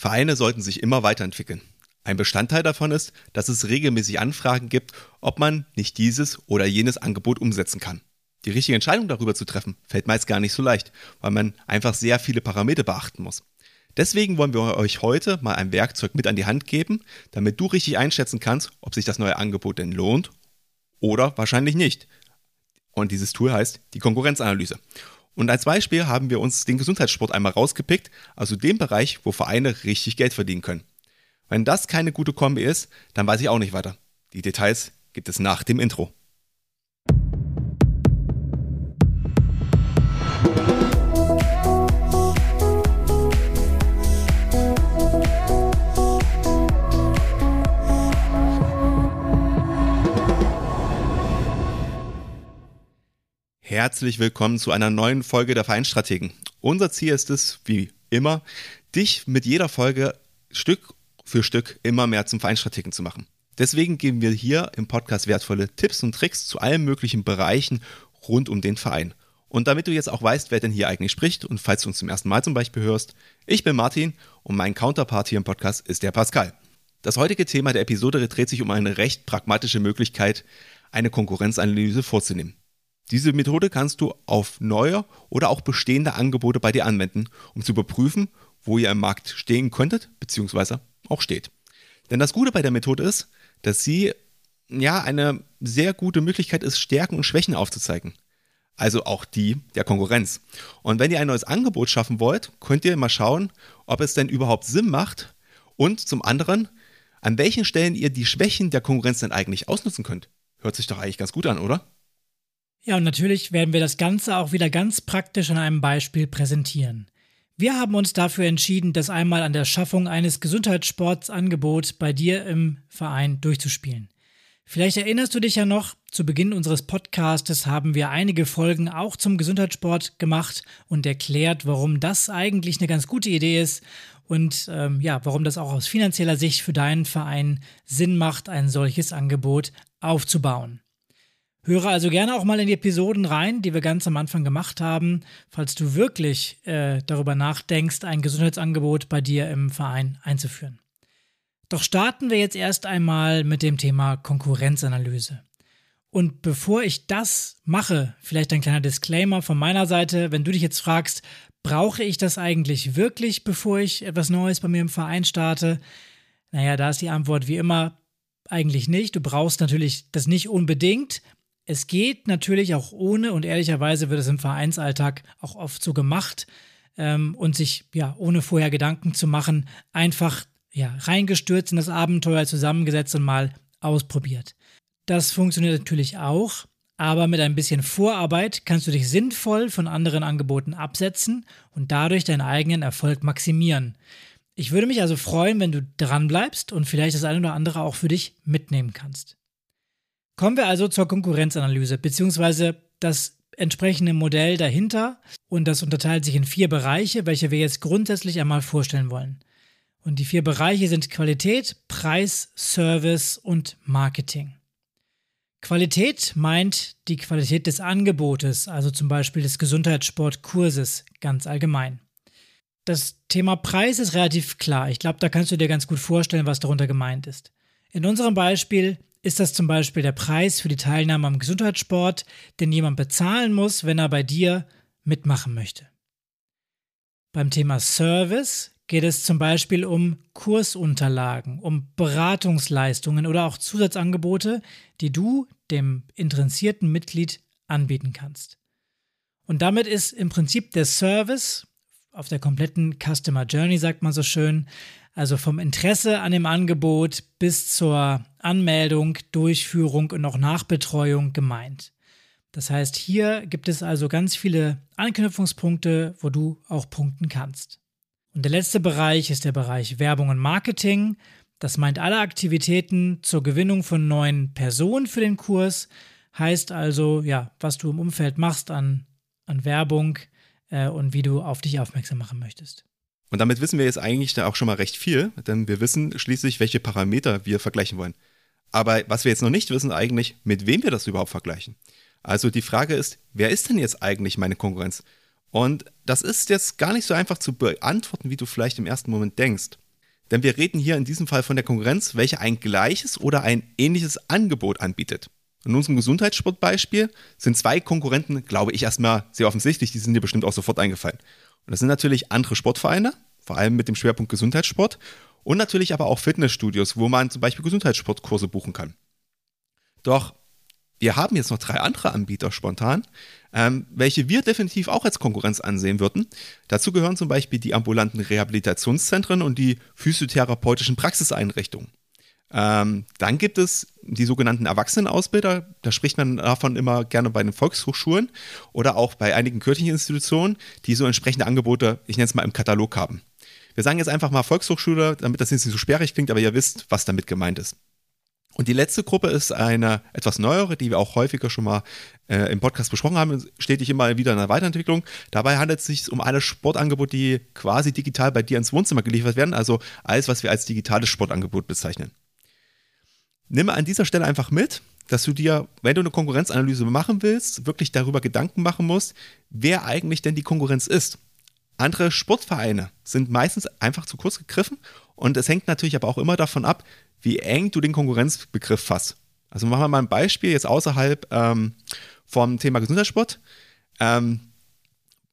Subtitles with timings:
[0.00, 1.60] Vereine sollten sich immer weiterentwickeln.
[2.04, 6.96] Ein Bestandteil davon ist, dass es regelmäßig Anfragen gibt, ob man nicht dieses oder jenes
[6.96, 8.00] Angebot umsetzen kann.
[8.46, 10.90] Die richtige Entscheidung darüber zu treffen, fällt meist gar nicht so leicht,
[11.20, 13.42] weil man einfach sehr viele Parameter beachten muss.
[13.94, 17.66] Deswegen wollen wir euch heute mal ein Werkzeug mit an die Hand geben, damit du
[17.66, 20.30] richtig einschätzen kannst, ob sich das neue Angebot denn lohnt
[21.00, 22.08] oder wahrscheinlich nicht.
[22.92, 24.78] Und dieses Tool heißt die Konkurrenzanalyse.
[25.34, 29.84] Und als Beispiel haben wir uns den Gesundheitssport einmal rausgepickt, also den Bereich, wo Vereine
[29.84, 30.84] richtig Geld verdienen können.
[31.48, 33.96] Wenn das keine gute Kombi ist, dann weiß ich auch nicht weiter.
[34.32, 36.12] Die Details gibt es nach dem Intro.
[53.70, 56.32] Herzlich willkommen zu einer neuen Folge der Vereinstrategen.
[56.60, 58.42] Unser Ziel ist es, wie immer,
[58.96, 60.18] dich mit jeder Folge
[60.50, 63.28] Stück für Stück immer mehr zum Vereinstrategen zu machen.
[63.58, 67.80] Deswegen geben wir hier im Podcast wertvolle Tipps und Tricks zu allen möglichen Bereichen
[68.26, 69.14] rund um den Verein.
[69.48, 71.98] Und damit du jetzt auch weißt, wer denn hier eigentlich spricht und falls du uns
[71.98, 73.14] zum ersten Mal zum Beispiel hörst,
[73.46, 76.54] ich bin Martin und mein Counterpart hier im Podcast ist der Pascal.
[77.02, 80.44] Das heutige Thema der Episode dreht sich um eine recht pragmatische Möglichkeit,
[80.90, 82.56] eine Konkurrenzanalyse vorzunehmen.
[83.10, 87.72] Diese Methode kannst du auf neue oder auch bestehende Angebote bei dir anwenden, um zu
[87.72, 88.28] überprüfen,
[88.62, 91.50] wo ihr im Markt stehen könntet, beziehungsweise auch steht.
[92.10, 93.28] Denn das Gute bei der Methode ist,
[93.62, 94.12] dass sie
[94.68, 98.14] ja eine sehr gute Möglichkeit ist, Stärken und Schwächen aufzuzeigen.
[98.76, 100.40] Also auch die der Konkurrenz.
[100.82, 103.52] Und wenn ihr ein neues Angebot schaffen wollt, könnt ihr mal schauen,
[103.86, 105.34] ob es denn überhaupt Sinn macht
[105.76, 106.68] und zum anderen,
[107.20, 110.28] an welchen Stellen ihr die Schwächen der Konkurrenz denn eigentlich ausnutzen könnt.
[110.60, 111.86] Hört sich doch eigentlich ganz gut an, oder?
[112.82, 117.10] Ja, und natürlich werden wir das Ganze auch wieder ganz praktisch an einem Beispiel präsentieren.
[117.56, 122.78] Wir haben uns dafür entschieden, das einmal an der Schaffung eines Gesundheitssportsangebot bei dir im
[122.88, 124.08] Verein durchzuspielen.
[124.64, 129.16] Vielleicht erinnerst du dich ja noch, zu Beginn unseres Podcastes haben wir einige Folgen auch
[129.16, 133.82] zum Gesundheitssport gemacht und erklärt, warum das eigentlich eine ganz gute Idee ist
[134.26, 138.68] und ähm, ja, warum das auch aus finanzieller Sicht für deinen Verein Sinn macht, ein
[138.70, 140.80] solches Angebot aufzubauen.
[141.62, 144.80] Höre also gerne auch mal in die Episoden rein, die wir ganz am Anfang gemacht
[144.80, 150.80] haben, falls du wirklich äh, darüber nachdenkst, ein Gesundheitsangebot bei dir im Verein einzuführen.
[151.68, 155.42] Doch starten wir jetzt erst einmal mit dem Thema Konkurrenzanalyse.
[156.10, 160.62] Und bevor ich das mache, vielleicht ein kleiner Disclaimer von meiner Seite, wenn du dich
[160.62, 161.22] jetzt fragst,
[161.62, 165.78] brauche ich das eigentlich wirklich, bevor ich etwas Neues bei mir im Verein starte?
[166.50, 168.00] Naja, da ist die Antwort wie immer
[168.48, 169.14] eigentlich nicht.
[169.14, 171.22] Du brauchst natürlich das nicht unbedingt,
[171.66, 176.46] es geht natürlich auch ohne und ehrlicherweise wird es im Vereinsalltag auch oft so gemacht
[176.96, 182.46] ähm, und sich ja ohne vorher Gedanken zu machen, einfach ja reingestürzt in das Abenteuer
[182.46, 184.54] zusammengesetzt und mal ausprobiert.
[185.06, 186.66] Das funktioniert natürlich auch,
[186.96, 192.24] aber mit ein bisschen Vorarbeit kannst du dich sinnvoll von anderen Angeboten absetzen und dadurch
[192.24, 193.96] deinen eigenen Erfolg maximieren.
[194.54, 197.94] Ich würde mich also freuen, wenn du dranbleibst und vielleicht das eine oder andere auch
[197.94, 199.38] für dich mitnehmen kannst.
[200.40, 205.20] Kommen wir also zur Konkurrenzanalyse, beziehungsweise das entsprechende Modell dahinter.
[205.50, 209.40] Und das unterteilt sich in vier Bereiche, welche wir jetzt grundsätzlich einmal vorstellen wollen.
[210.02, 214.54] Und die vier Bereiche sind Qualität, Preis, Service und Marketing.
[215.60, 222.00] Qualität meint die Qualität des Angebotes, also zum Beispiel des Gesundheitssportkurses ganz allgemein.
[222.86, 224.88] Das Thema Preis ist relativ klar.
[224.88, 227.52] Ich glaube, da kannst du dir ganz gut vorstellen, was darunter gemeint ist.
[227.92, 232.24] In unserem Beispiel ist das zum Beispiel der Preis für die Teilnahme am Gesundheitssport,
[232.58, 234.66] den jemand bezahlen muss, wenn er bei dir
[235.04, 235.88] mitmachen möchte.
[237.32, 244.62] Beim Thema Service geht es zum Beispiel um Kursunterlagen, um Beratungsleistungen oder auch Zusatzangebote,
[245.00, 248.58] die du dem interessierten Mitglied anbieten kannst.
[249.46, 251.68] Und damit ist im Prinzip der Service
[252.10, 254.66] auf der kompletten Customer Journey, sagt man so schön,
[255.12, 261.92] also vom Interesse an dem Angebot bis zur Anmeldung, Durchführung und auch Nachbetreuung gemeint.
[262.52, 267.78] Das heißt, hier gibt es also ganz viele Anknüpfungspunkte, wo du auch punkten kannst.
[268.34, 271.16] Und der letzte Bereich ist der Bereich Werbung und Marketing.
[271.58, 275.88] Das meint alle Aktivitäten zur Gewinnung von neuen Personen für den Kurs.
[276.38, 279.06] Heißt also, ja, was du im Umfeld machst an,
[279.46, 280.18] an Werbung
[280.70, 282.84] äh, und wie du auf dich aufmerksam machen möchtest.
[283.30, 286.18] Und damit wissen wir jetzt eigentlich da auch schon mal recht viel, denn wir wissen
[286.18, 288.14] schließlich, welche Parameter wir vergleichen wollen.
[288.72, 291.76] Aber was wir jetzt noch nicht wissen eigentlich, mit wem wir das überhaupt vergleichen.
[292.22, 295.02] Also die Frage ist, wer ist denn jetzt eigentlich meine Konkurrenz?
[295.50, 299.10] Und das ist jetzt gar nicht so einfach zu beantworten, wie du vielleicht im ersten
[299.10, 299.70] Moment denkst.
[300.30, 303.64] Denn wir reden hier in diesem Fall von der Konkurrenz, welche ein gleiches oder ein
[303.78, 305.28] ähnliches Angebot anbietet.
[305.64, 310.44] In unserem Gesundheitssportbeispiel sind zwei Konkurrenten, glaube ich, erstmal sehr offensichtlich, die sind dir bestimmt
[310.44, 311.18] auch sofort eingefallen.
[311.66, 313.12] Und das sind natürlich andere Sportvereine,
[313.44, 314.98] vor allem mit dem Schwerpunkt Gesundheitssport
[315.42, 318.94] und natürlich aber auch Fitnessstudios, wo man zum Beispiel Gesundheitssportkurse buchen kann.
[320.02, 320.34] Doch
[321.00, 323.06] wir haben jetzt noch drei andere Anbieter spontan,
[323.52, 326.26] ähm, welche wir definitiv auch als Konkurrenz ansehen würden.
[326.68, 331.88] Dazu gehören zum Beispiel die ambulanten Rehabilitationszentren und die physiotherapeutischen Praxiseinrichtungen.
[332.52, 335.74] Ähm, dann gibt es die sogenannten Erwachsenenausbilder.
[335.82, 338.30] Da spricht man davon immer gerne bei den Volkshochschulen
[338.72, 342.52] oder auch bei einigen kirchlichen Institutionen, die so entsprechende Angebote, ich nenne es mal, im
[342.52, 343.22] Katalog haben.
[343.74, 346.86] Wir sagen jetzt einfach mal Volkshochschule, damit das nicht so sperrig klingt, aber ihr wisst,
[346.90, 347.76] was damit gemeint ist.
[348.54, 351.82] Und die letzte Gruppe ist eine etwas neuere, die wir auch häufiger schon mal
[352.28, 355.04] äh, im Podcast besprochen haben, stetig immer wieder in der Weiterentwicklung.
[355.30, 359.36] Dabei handelt es sich um alle Sportangebote, die quasi digital bei dir ins Wohnzimmer geliefert
[359.36, 362.10] werden, also alles, was wir als digitales Sportangebot bezeichnen.
[363.48, 367.66] Nimm an dieser Stelle einfach mit, dass du dir, wenn du eine Konkurrenzanalyse machen willst,
[367.66, 369.14] wirklich darüber Gedanken machen musst,
[369.50, 371.18] wer eigentlich denn die Konkurrenz ist.
[371.80, 374.78] Andere Sportvereine sind meistens einfach zu kurz gegriffen
[375.14, 376.84] und es hängt natürlich aber auch immer davon ab,
[377.22, 379.16] wie eng du den Konkurrenzbegriff fasst.
[379.50, 381.74] Also machen wir mal ein Beispiel jetzt außerhalb ähm,
[382.26, 383.40] vom Thema Gesundheitssport.
[383.98, 384.40] Ähm,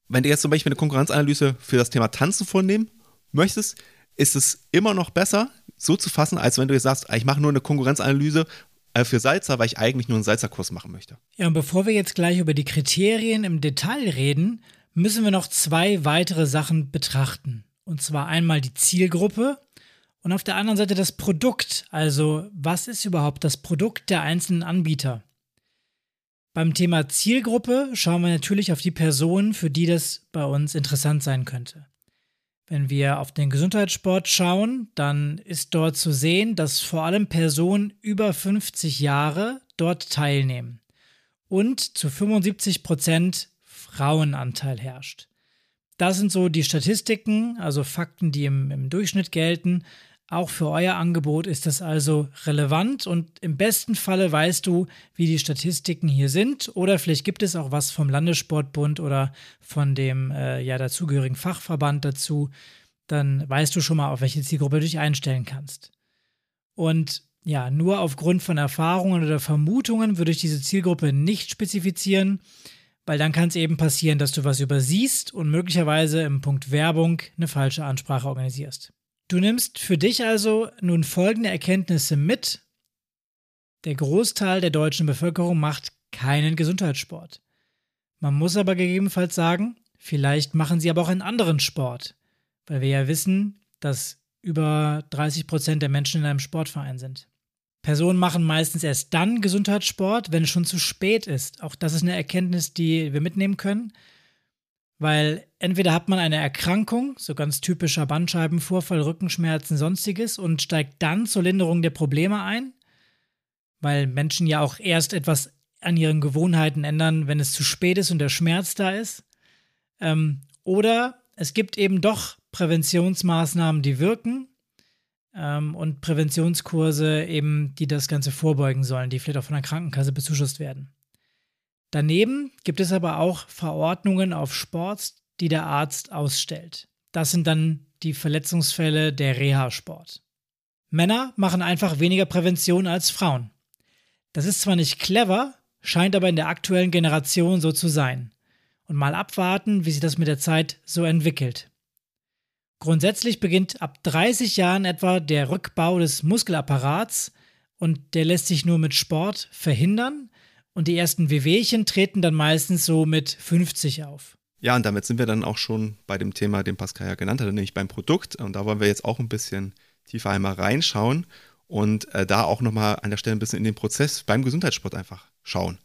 [0.09, 2.89] wenn du jetzt zum Beispiel eine Konkurrenzanalyse für das Thema Tanzen vornehmen
[3.31, 3.77] möchtest,
[4.15, 7.39] ist es immer noch besser, so zu fassen, als wenn du jetzt sagst, ich mache
[7.39, 8.47] nur eine Konkurrenzanalyse
[8.94, 11.17] äh, für Salzer, weil ich eigentlich nur einen Salzerkurs machen möchte.
[11.35, 14.63] Ja, und bevor wir jetzt gleich über die Kriterien im Detail reden,
[14.97, 17.63] müssen wir noch zwei weitere Sachen betrachten.
[17.83, 19.59] Und zwar einmal die Zielgruppe
[20.21, 24.63] und auf der anderen Seite das Produkt, also was ist überhaupt das Produkt der einzelnen
[24.63, 25.23] Anbieter?
[26.53, 31.21] Beim Thema Zielgruppe schauen wir natürlich auf die Personen, für die das bei uns interessant
[31.21, 31.85] sein könnte.
[32.65, 37.94] Wenn wir auf den Gesundheitssport schauen, dann ist dort zu sehen, dass vor allem Personen
[38.01, 40.81] über 50 Jahre dort teilnehmen
[41.47, 43.49] und zu 75 Prozent
[43.91, 45.27] Frauenanteil herrscht.
[45.97, 49.83] Das sind so die Statistiken, also Fakten, die im, im Durchschnitt gelten.
[50.29, 55.25] Auch für euer Angebot ist das also relevant und im besten Falle weißt du, wie
[55.25, 59.31] die Statistiken hier sind oder vielleicht gibt es auch was vom Landessportbund oder
[59.61, 62.49] von dem äh, ja dazugehörigen Fachverband dazu.
[63.07, 65.93] Dann weißt du schon mal, auf welche Zielgruppe du dich einstellen kannst.
[66.75, 72.41] Und ja, nur aufgrund von Erfahrungen oder Vermutungen würde ich diese Zielgruppe nicht spezifizieren,
[73.07, 77.21] weil dann kann es eben passieren, dass du was übersiehst und möglicherweise im Punkt Werbung
[77.38, 78.94] eine falsche Ansprache organisierst.
[79.30, 82.65] Du nimmst für dich also nun folgende Erkenntnisse mit.
[83.86, 87.42] Der Großteil der deutschen Bevölkerung macht keinen Gesundheitssport.
[88.19, 92.15] Man muss aber gegebenenfalls sagen, vielleicht machen sie aber auch einen anderen Sport,
[92.65, 97.30] weil wir ja wissen, dass über 30 Prozent der Menschen in einem Sportverein sind.
[97.87, 101.63] Personen machen meistens erst dann Gesundheitssport, wenn es schon zu spät ist.
[101.63, 103.93] Auch das ist eine Erkenntnis, die wir mitnehmen können.
[104.99, 111.27] Weil entweder hat man eine Erkrankung, so ganz typischer Bandscheibenvorfall, Rückenschmerzen, sonstiges, und steigt dann
[111.27, 112.73] zur Linderung der Probleme ein,
[113.79, 118.11] weil Menschen ja auch erst etwas an ihren Gewohnheiten ändern, wenn es zu spät ist
[118.11, 119.23] und der Schmerz da ist.
[120.01, 124.49] Ähm, oder es gibt eben doch Präventionsmaßnahmen, die wirken
[125.37, 130.11] ähm, und Präventionskurse eben, die das Ganze vorbeugen sollen, die vielleicht auch von der Krankenkasse
[130.11, 130.89] bezuschusst werden.
[131.91, 136.89] Daneben gibt es aber auch Verordnungen auf Sport, die der Arzt ausstellt.
[137.11, 140.21] Das sind dann die Verletzungsfälle der Reha-Sport.
[140.89, 143.51] Männer machen einfach weniger Prävention als Frauen.
[144.33, 148.31] Das ist zwar nicht clever, scheint aber in der aktuellen Generation so zu sein.
[148.87, 151.69] Und mal abwarten, wie sich das mit der Zeit so entwickelt.
[152.79, 157.31] Grundsätzlich beginnt ab 30 Jahren etwa der Rückbau des Muskelapparats
[157.77, 160.29] und der lässt sich nur mit Sport verhindern,
[160.77, 164.37] und die ersten Wehwehchen treten dann meistens so mit 50 auf.
[164.59, 167.41] Ja, und damit sind wir dann auch schon bei dem Thema, den Pascal ja genannt
[167.41, 168.35] hat, nämlich beim Produkt.
[168.35, 169.73] Und da wollen wir jetzt auch ein bisschen
[170.05, 171.25] tiefer einmal reinschauen
[171.65, 174.93] und äh, da auch nochmal an der Stelle ein bisschen in den Prozess beim Gesundheitssport
[174.93, 175.79] einfach schauen.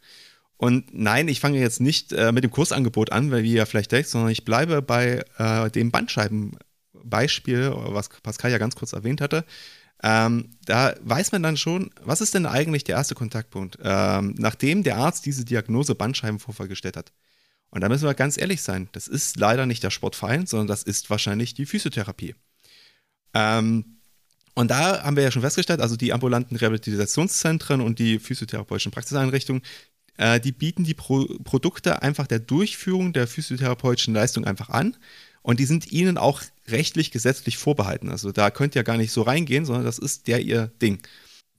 [0.58, 3.92] Und nein, ich fange jetzt nicht äh, mit dem Kursangebot an, weil wie ihr vielleicht
[3.92, 5.90] denkt, sondern ich bleibe bei äh, dem
[7.04, 9.44] Bandscheibenbeispiel, was Pascal ja ganz kurz erwähnt hatte.
[10.02, 14.82] Ähm, da weiß man dann schon, was ist denn eigentlich der erste Kontaktpunkt, ähm, nachdem
[14.82, 17.12] der Arzt diese Diagnose Bandscheibenvorfall gestellt hat.
[17.70, 20.82] Und da müssen wir ganz ehrlich sein, das ist leider nicht der Sportverein, sondern das
[20.82, 22.34] ist wahrscheinlich die Physiotherapie.
[23.32, 23.98] Ähm,
[24.54, 29.62] und da haben wir ja schon festgestellt, also die ambulanten Rehabilitationszentren und die physiotherapeutischen Praxiseinrichtungen,
[30.18, 34.96] äh, die bieten die Pro Produkte einfach der Durchführung der physiotherapeutischen Leistung einfach an
[35.42, 38.08] und die sind ihnen auch rechtlich, gesetzlich vorbehalten.
[38.08, 41.00] Also da könnt ihr gar nicht so reingehen, sondern das ist der ihr Ding.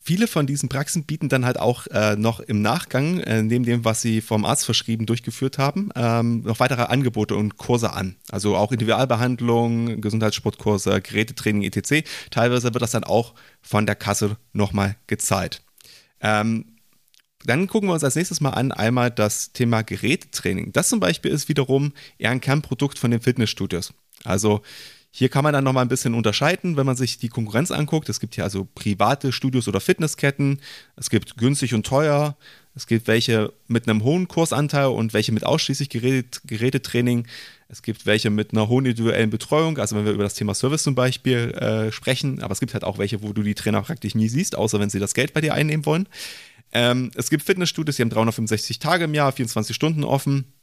[0.06, 3.86] Viele von diesen Praxen bieten dann halt auch äh, noch im Nachgang, äh, neben dem,
[3.86, 8.18] was sie vom Arzt verschrieben durchgeführt haben, ähm, noch weitere Angebote und Kurse an.
[8.30, 12.06] Also auch Individualbehandlung, Gesundheitssportkurse, Gerätetraining etc.
[12.32, 15.62] Teilweise wird das dann auch von der Kasse nochmal gezahlt.
[16.20, 16.73] Ähm,
[17.46, 20.72] dann gucken wir uns als nächstes mal an einmal das Thema Gerätetraining.
[20.72, 23.94] Das zum Beispiel ist wiederum eher ein Kernprodukt von den Fitnessstudios.
[24.24, 24.62] Also
[25.16, 28.10] hier kann man dann nochmal ein bisschen unterscheiden, wenn man sich die Konkurrenz anguckt.
[28.10, 30.60] Es gibt hier also private Studios oder Fitnessketten.
[30.96, 32.36] Es gibt günstig und teuer.
[32.74, 37.28] Es gibt welche mit einem hohen Kursanteil und welche mit ausschließlich Gerät, Gerätetraining.
[37.68, 40.82] Es gibt welche mit einer hohen individuellen Betreuung, also wenn wir über das Thema Service
[40.82, 42.42] zum Beispiel äh, sprechen.
[42.42, 44.90] Aber es gibt halt auch welche, wo du die Trainer praktisch nie siehst, außer wenn
[44.90, 46.08] sie das Geld bei dir einnehmen wollen.
[46.74, 50.54] Ähm, es gibt Fitnessstudios, die haben 365 Tage im Jahr, 24 Stunden offen.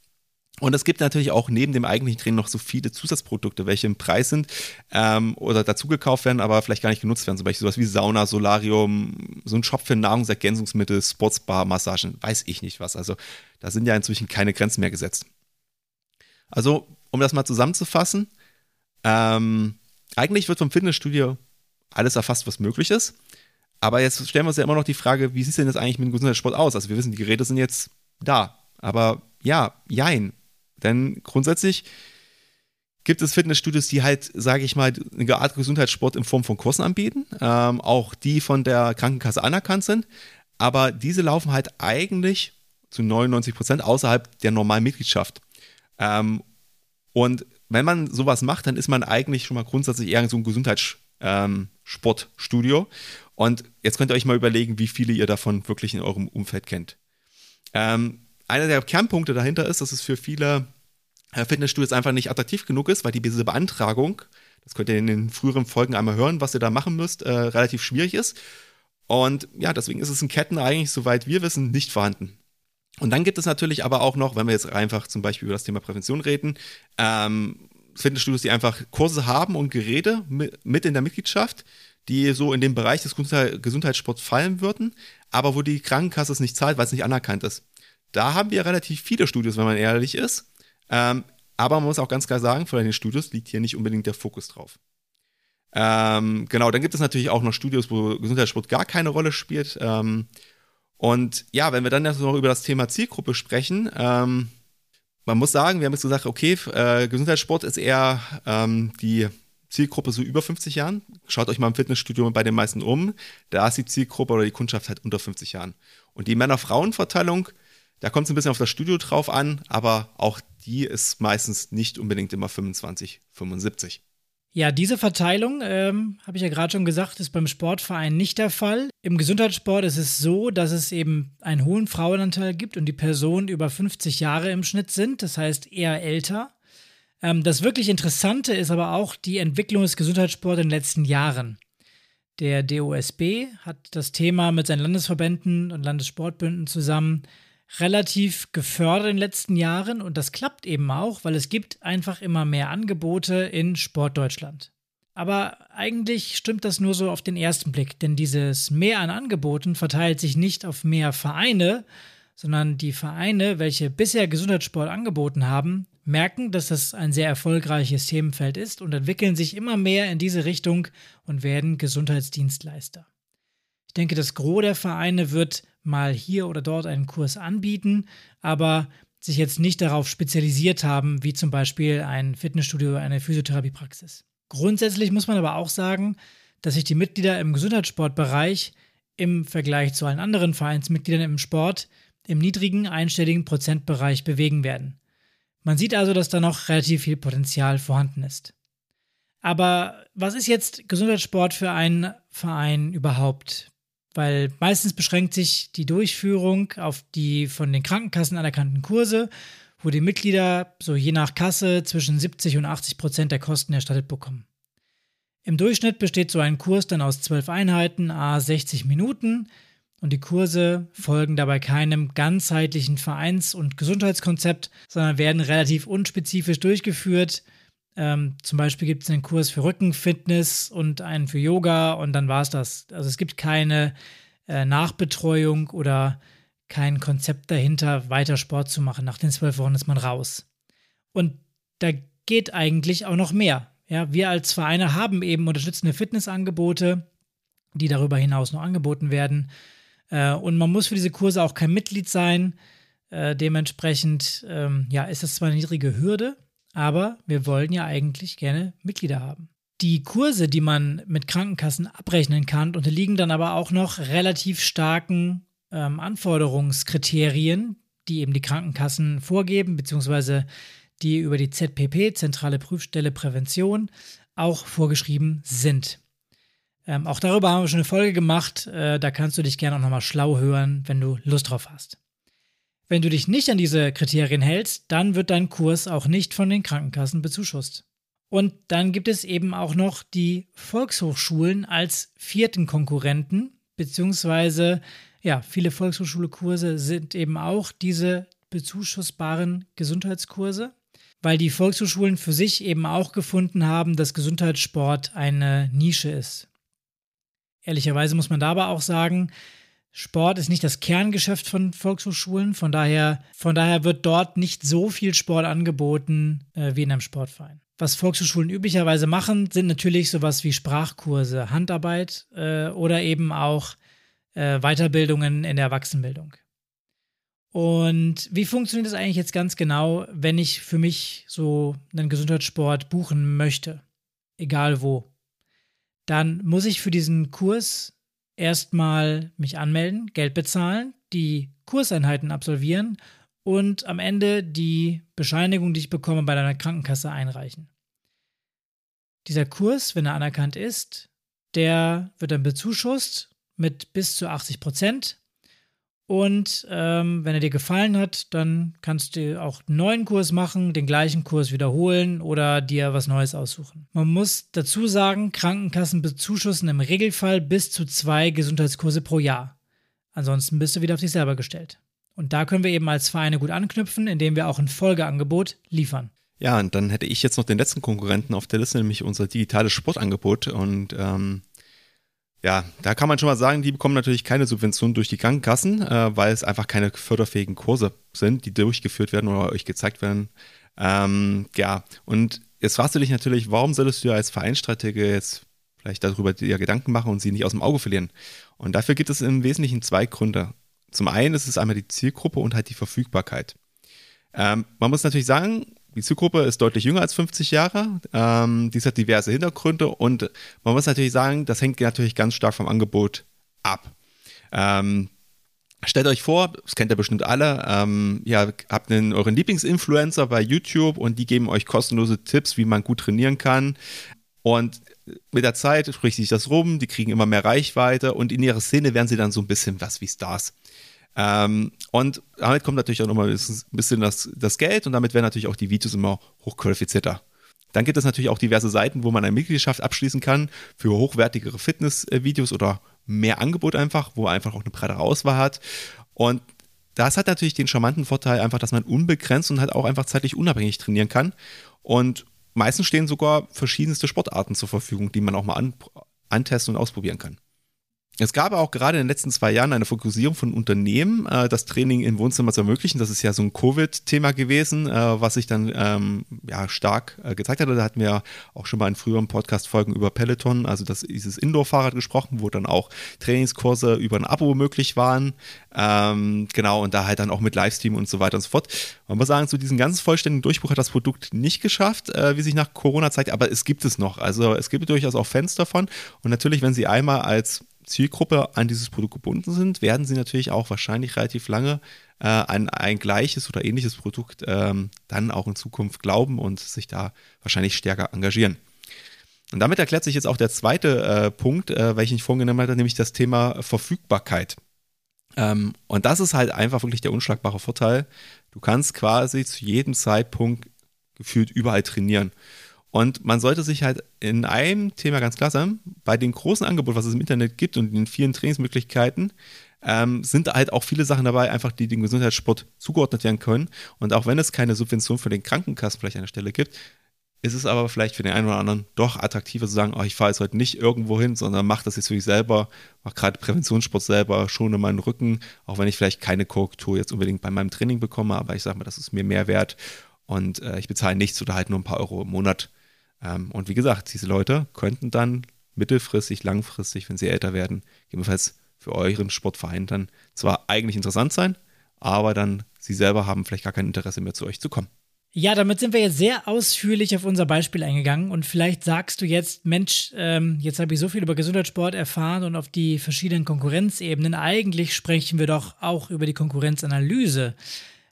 [0.59, 3.95] Und es gibt natürlich auch neben dem eigentlichen Training noch so viele Zusatzprodukte, welche im
[3.95, 4.47] Preis sind
[4.91, 7.37] ähm, oder dazu gekauft werden, aber vielleicht gar nicht genutzt werden.
[7.37, 12.61] Zum Beispiel sowas wie Sauna, Solarium, so ein Shop für Nahrungsergänzungsmittel, Sportsbar, Massagen, weiß ich
[12.61, 12.95] nicht was.
[12.95, 13.15] Also
[13.59, 15.25] da sind ja inzwischen keine Grenzen mehr gesetzt.
[16.49, 18.27] Also, um das mal zusammenzufassen,
[19.03, 19.75] ähm,
[20.15, 21.37] eigentlich wird vom Fitnessstudio
[21.91, 23.15] alles erfasst, was möglich ist.
[23.81, 25.75] Aber jetzt stellen wir uns ja immer noch die Frage, wie sieht es denn jetzt
[25.75, 26.75] eigentlich mit dem Gesundheitssport aus?
[26.75, 27.89] Also wir wissen, die Geräte sind jetzt
[28.21, 28.57] da.
[28.77, 30.33] Aber ja, jein.
[30.77, 31.83] Denn grundsätzlich
[33.03, 36.83] gibt es Fitnessstudios, die halt, sage ich mal, eine Art Gesundheitssport in Form von Kursen
[36.83, 40.07] anbieten, ähm, auch die von der Krankenkasse anerkannt sind,
[40.57, 42.53] aber diese laufen halt eigentlich
[42.91, 45.41] zu 99 Prozent außerhalb der normalen Mitgliedschaft.
[45.97, 46.43] Ähm,
[47.13, 50.43] und wenn man sowas macht, dann ist man eigentlich schon mal grundsätzlich eher so ein
[50.43, 51.00] Gesundheitssportstudio.
[51.21, 51.69] Ähm,
[53.35, 56.65] und jetzt könnt ihr euch mal überlegen, wie viele ihr davon wirklich in eurem Umfeld
[56.65, 56.97] kennt.
[57.73, 60.67] Ähm, einer der Kernpunkte dahinter ist, dass es für viele
[61.33, 64.21] äh, Fitnessstudios einfach nicht attraktiv genug ist, weil die, diese Beantragung,
[64.63, 67.31] das könnt ihr in den früheren Folgen einmal hören, was ihr da machen müsst, äh,
[67.31, 68.39] relativ schwierig ist.
[69.07, 72.37] Und ja, deswegen ist es in Ketten eigentlich, soweit wir wissen, nicht vorhanden.
[72.99, 75.55] Und dann gibt es natürlich aber auch noch, wenn wir jetzt einfach zum Beispiel über
[75.55, 76.57] das Thema Prävention reden,
[76.97, 81.65] ähm, Fitnessstudios, die einfach Kurse haben und Geräte mit in der Mitgliedschaft,
[82.07, 84.95] die so in den Bereich des Gesundheitssports fallen würden,
[85.29, 87.63] aber wo die Krankenkasse es nicht zahlt, weil es nicht anerkannt ist.
[88.11, 90.51] Da haben wir relativ viele Studios, wenn man ehrlich ist.
[90.89, 91.23] Ähm,
[91.57, 94.13] aber man muss auch ganz klar sagen, von den Studios liegt hier nicht unbedingt der
[94.13, 94.79] Fokus drauf.
[95.73, 99.77] Ähm, genau, dann gibt es natürlich auch noch Studios, wo Gesundheitssport gar keine Rolle spielt.
[99.79, 100.27] Ähm,
[100.97, 104.49] und ja, wenn wir dann noch über das Thema Zielgruppe sprechen, ähm,
[105.31, 109.27] man muss sagen, wir haben jetzt gesagt, okay, äh, Gesundheitssport ist eher ähm, die
[109.69, 111.01] Zielgruppe so über 50 Jahren.
[111.27, 113.13] Schaut euch mal im Fitnessstudio bei den meisten um.
[113.49, 115.73] Da ist die Zielgruppe oder die Kundschaft halt unter 50 Jahren.
[116.13, 117.47] Und die Männer-Frauen-Verteilung
[118.01, 121.71] da kommt es ein bisschen auf das Studio drauf an, aber auch die ist meistens
[121.71, 124.01] nicht unbedingt immer 25, 75.
[124.53, 128.49] Ja, diese Verteilung, ähm, habe ich ja gerade schon gesagt, ist beim Sportverein nicht der
[128.49, 128.89] Fall.
[129.01, 133.47] Im Gesundheitssport ist es so, dass es eben einen hohen Frauenanteil gibt und die Personen
[133.47, 136.51] über 50 Jahre im Schnitt sind, das heißt eher älter.
[137.21, 141.57] Ähm, das wirklich Interessante ist aber auch die Entwicklung des Gesundheitssports in den letzten Jahren.
[142.39, 147.23] Der DOSB hat das Thema mit seinen Landesverbänden und Landessportbünden zusammen
[147.79, 152.21] relativ gefördert in den letzten Jahren und das klappt eben auch, weil es gibt einfach
[152.21, 154.71] immer mehr Angebote in Sportdeutschland.
[155.13, 159.75] Aber eigentlich stimmt das nur so auf den ersten Blick, denn dieses Mehr an Angeboten
[159.75, 161.85] verteilt sich nicht auf mehr Vereine,
[162.35, 168.57] sondern die Vereine, welche bisher Gesundheitssport angeboten haben, merken, dass das ein sehr erfolgreiches Themenfeld
[168.57, 170.87] ist und entwickeln sich immer mehr in diese Richtung
[171.25, 173.05] und werden Gesundheitsdienstleister.
[173.91, 178.05] Ich denke, das Gros der Vereine wird mal hier oder dort einen Kurs anbieten,
[178.39, 178.87] aber
[179.19, 184.23] sich jetzt nicht darauf spezialisiert haben, wie zum Beispiel ein Fitnessstudio oder eine Physiotherapiepraxis.
[184.47, 186.15] Grundsätzlich muss man aber auch sagen,
[186.61, 188.71] dass sich die Mitglieder im Gesundheitssportbereich
[189.17, 191.89] im Vergleich zu allen anderen Vereinsmitgliedern im Sport
[192.25, 195.01] im niedrigen einstelligen Prozentbereich bewegen werden.
[195.63, 198.53] Man sieht also, dass da noch relativ viel Potenzial vorhanden ist.
[199.41, 203.70] Aber was ist jetzt Gesundheitssport für einen Verein überhaupt?
[204.13, 209.29] Weil meistens beschränkt sich die Durchführung auf die von den Krankenkassen anerkannten Kurse,
[209.79, 214.07] wo die Mitglieder so je nach Kasse zwischen 70 und 80 Prozent der Kosten erstattet
[214.07, 214.45] bekommen.
[215.43, 219.47] Im Durchschnitt besteht so ein Kurs dann aus zwölf Einheiten, a 60 Minuten,
[220.01, 227.43] und die Kurse folgen dabei keinem ganzheitlichen Vereins- und Gesundheitskonzept, sondern werden relativ unspezifisch durchgeführt
[227.95, 232.27] ähm, zum Beispiel gibt es einen Kurs für Rückenfitness und einen für Yoga und dann
[232.27, 232.87] war es das.
[232.91, 233.93] Also es gibt keine
[234.47, 236.19] äh, Nachbetreuung oder
[236.69, 239.03] kein Konzept dahinter, weiter Sport zu machen.
[239.03, 240.49] Nach den zwölf Wochen ist man raus.
[241.11, 241.37] Und
[241.79, 241.89] da
[242.25, 243.71] geht eigentlich auch noch mehr.
[243.87, 247.11] Ja, wir als Vereine haben eben unterstützende Fitnessangebote,
[247.73, 249.51] die darüber hinaus noch angeboten werden.
[250.09, 252.55] Äh, und man muss für diese Kurse auch kein Mitglied sein.
[253.09, 256.37] Äh, dementsprechend ähm, ja, ist das zwar eine niedrige Hürde,
[256.73, 259.49] aber wir wollen ja eigentlich gerne Mitglieder haben.
[259.81, 265.45] Die Kurse, die man mit Krankenkassen abrechnen kann, unterliegen dann aber auch noch relativ starken
[265.71, 270.45] ähm, Anforderungskriterien, die eben die Krankenkassen vorgeben, beziehungsweise
[271.01, 273.89] die über die ZPP, Zentrale Prüfstelle Prävention,
[274.35, 275.99] auch vorgeschrieben sind.
[276.87, 278.67] Ähm, auch darüber haben wir schon eine Folge gemacht.
[278.67, 282.00] Äh, da kannst du dich gerne auch nochmal schlau hören, wenn du Lust drauf hast.
[282.91, 286.49] Wenn du dich nicht an diese Kriterien hältst, dann wird dein Kurs auch nicht von
[286.49, 287.85] den Krankenkassen bezuschusst.
[288.27, 294.81] Und dann gibt es eben auch noch die Volkshochschulen als vierten Konkurrenten, beziehungsweise
[295.21, 300.73] ja, viele Volkshochschule-Kurse sind eben auch diese bezuschussbaren Gesundheitskurse,
[301.21, 306.49] weil die Volkshochschulen für sich eben auch gefunden haben, dass Gesundheitssport eine Nische ist.
[307.63, 309.31] Ehrlicherweise muss man dabei auch sagen,
[309.91, 314.89] Sport ist nicht das Kerngeschäft von Volkshochschulen, von daher, von daher wird dort nicht so
[314.89, 317.61] viel Sport angeboten äh, wie in einem Sportverein.
[317.77, 323.75] Was Volkshochschulen üblicherweise machen, sind natürlich sowas wie Sprachkurse, Handarbeit äh, oder eben auch
[324.33, 326.33] äh, Weiterbildungen in der Erwachsenenbildung.
[327.51, 332.89] Und wie funktioniert das eigentlich jetzt ganz genau, wenn ich für mich so einen Gesundheitssport
[332.89, 333.81] buchen möchte?
[334.37, 335.11] Egal wo
[336.05, 337.93] dann muss ich für diesen Kurs
[338.41, 342.97] erstmal mich anmelden, Geld bezahlen, die Kurseinheiten absolvieren
[343.43, 347.69] und am Ende die Bescheinigung, die ich bekomme, bei deiner Krankenkasse einreichen.
[349.27, 351.09] Dieser Kurs, wenn er anerkannt ist,
[351.53, 355.20] der wird dann bezuschusst mit bis zu 80 Prozent
[356.11, 360.73] und ähm, wenn er dir gefallen hat, dann kannst du auch einen neuen Kurs machen,
[360.73, 363.87] den gleichen Kurs wiederholen oder dir was Neues aussuchen.
[363.93, 369.57] Man muss dazu sagen, Krankenkassen bezuschussen im Regelfall bis zu zwei Gesundheitskurse pro Jahr.
[370.11, 371.79] Ansonsten bist du wieder auf dich selber gestellt.
[372.13, 376.09] Und da können wir eben als Vereine gut anknüpfen, indem wir auch ein Folgeangebot liefern.
[376.39, 379.27] Ja, und dann hätte ich jetzt noch den letzten Konkurrenten auf der Liste, nämlich unser
[379.27, 380.47] digitales Sportangebot.
[380.47, 381.43] Und ähm,
[382.43, 385.81] ja, da kann man schon mal sagen, die bekommen natürlich keine Subventionen durch die Krankenkassen,
[385.81, 390.29] äh, weil es einfach keine förderfähigen Kurse sind, die durchgeführt werden oder euch gezeigt werden.
[390.77, 395.45] Ähm, ja, und jetzt fragst du dich natürlich, warum solltest du als Vereinsstratege jetzt
[395.77, 398.09] vielleicht darüber dir Gedanken machen und sie nicht aus dem Auge verlieren?
[398.57, 400.53] Und dafür gibt es im Wesentlichen zwei Gründe.
[400.91, 403.55] Zum einen ist es einmal die Zielgruppe und halt die Verfügbarkeit.
[404.33, 407.99] Ähm, man muss natürlich sagen, die Zielgruppe ist deutlich jünger als 50 Jahre.
[408.13, 410.29] Ähm, dies hat diverse Hintergründe und
[410.63, 413.25] man muss natürlich sagen, das hängt natürlich ganz stark vom Angebot
[413.63, 413.91] ab.
[414.51, 415.09] Ähm,
[415.85, 420.41] stellt euch vor, das kennt ihr bestimmt alle, ähm, ihr habt einen, euren Lieblingsinfluencer bei
[420.41, 423.77] YouTube und die geben euch kostenlose Tipps, wie man gut trainieren kann.
[424.43, 424.81] Und
[425.31, 428.61] mit der Zeit spricht sich das rum, die kriegen immer mehr Reichweite und in ihrer
[428.61, 430.53] Szene werden sie dann so ein bisschen was wie Stars.
[431.15, 433.39] Ähm, und damit kommt natürlich auch nochmal ein
[433.71, 437.21] bisschen das, das Geld und damit werden natürlich auch die Videos immer hochqualifizierter.
[437.73, 441.57] Dann gibt es natürlich auch diverse Seiten, wo man eine Mitgliedschaft abschließen kann für hochwertigere
[441.57, 445.59] Fitnessvideos oder mehr Angebot einfach, wo man einfach auch eine breitere Auswahl hat.
[446.13, 446.41] Und
[446.95, 450.35] das hat natürlich den charmanten Vorteil einfach, dass man unbegrenzt und halt auch einfach zeitlich
[450.35, 451.33] unabhängig trainieren kann.
[451.81, 455.73] Und meistens stehen sogar verschiedenste Sportarten zur Verfügung, die man auch mal an,
[456.29, 457.37] antesten und ausprobieren kann.
[458.19, 461.65] Es gab auch gerade in den letzten zwei Jahren eine Fokussierung von Unternehmen, äh, das
[461.65, 462.99] Training im Wohnzimmer zu ermöglichen.
[462.99, 467.35] Das ist ja so ein Covid-Thema gewesen, äh, was sich dann ähm, ja, stark äh,
[467.35, 467.69] gezeigt hat.
[467.69, 468.21] Da hatten wir
[468.53, 472.65] auch schon mal in früheren Podcast-Folgen über Peloton, also das, dieses Indoor-Fahrrad gesprochen, wo dann
[472.65, 475.33] auch Trainingskurse über ein Abo möglich waren.
[475.73, 478.67] Ähm, genau, und da halt dann auch mit Livestream und so weiter und so fort.
[479.07, 482.53] Man muss sagen, so diesen ganz vollständigen Durchbruch hat das Produkt nicht geschafft, wie sich
[482.53, 484.17] nach Corona zeigt, aber es gibt es noch.
[484.17, 485.87] Also es gibt durchaus auch Fans davon.
[486.23, 490.51] Und natürlich, wenn sie einmal als Zielgruppe an dieses Produkt gebunden sind, werden sie natürlich
[490.51, 491.81] auch wahrscheinlich relativ lange
[492.19, 496.87] äh, an ein gleiches oder ähnliches Produkt ähm, dann auch in Zukunft glauben und sich
[496.87, 498.57] da wahrscheinlich stärker engagieren.
[499.51, 502.75] Und damit erklärt sich jetzt auch der zweite äh, Punkt, äh, welchen ich vorgenommen hatte,
[502.75, 504.55] nämlich das Thema Verfügbarkeit.
[505.35, 508.05] Ähm, und das ist halt einfach wirklich der unschlagbare Vorteil.
[508.51, 510.69] Du kannst quasi zu jedem Zeitpunkt
[511.15, 512.31] gefühlt überall trainieren.
[512.91, 516.95] Und man sollte sich halt in einem Thema ganz klar sein, bei dem großen Angebot,
[516.95, 519.31] was es im Internet gibt und den vielen Trainingsmöglichkeiten,
[519.81, 523.69] ähm, sind halt auch viele Sachen dabei, einfach die dem Gesundheitssport zugeordnet werden können.
[523.99, 526.77] Und auch wenn es keine Subvention für den Krankenkassen vielleicht an der Stelle gibt,
[527.43, 530.15] ist es aber vielleicht für den einen oder anderen doch attraktiver zu sagen, oh, ich
[530.15, 532.69] fahre jetzt heute nicht irgendwo hin, sondern mache das jetzt für mich selber,
[533.03, 537.41] mache gerade Präventionssport selber, schone meinen Rücken, auch wenn ich vielleicht keine Korrektur jetzt unbedingt
[537.41, 539.75] bei meinem Training bekomme, aber ich sage mal, das ist mir mehr wert
[540.27, 542.69] und äh, ich bezahle nichts oder halt nur ein paar Euro im Monat.
[543.23, 548.57] Ähm, und wie gesagt, diese Leute könnten dann mittelfristig, langfristig, wenn sie älter werden, gegebenenfalls
[548.77, 551.55] für euren Sportverein dann zwar eigentlich interessant sein,
[551.99, 554.87] aber dann sie selber haben vielleicht gar kein Interesse mehr zu euch zu kommen.
[555.33, 559.25] Ja, damit sind wir jetzt sehr ausführlich auf unser Beispiel eingegangen und vielleicht sagst du
[559.25, 563.45] jetzt, Mensch, ähm, jetzt habe ich so viel über Gesundheitssport erfahren und auf die verschiedenen
[563.45, 564.33] Konkurrenzebenen.
[564.33, 567.55] Eigentlich sprechen wir doch auch über die Konkurrenzanalyse.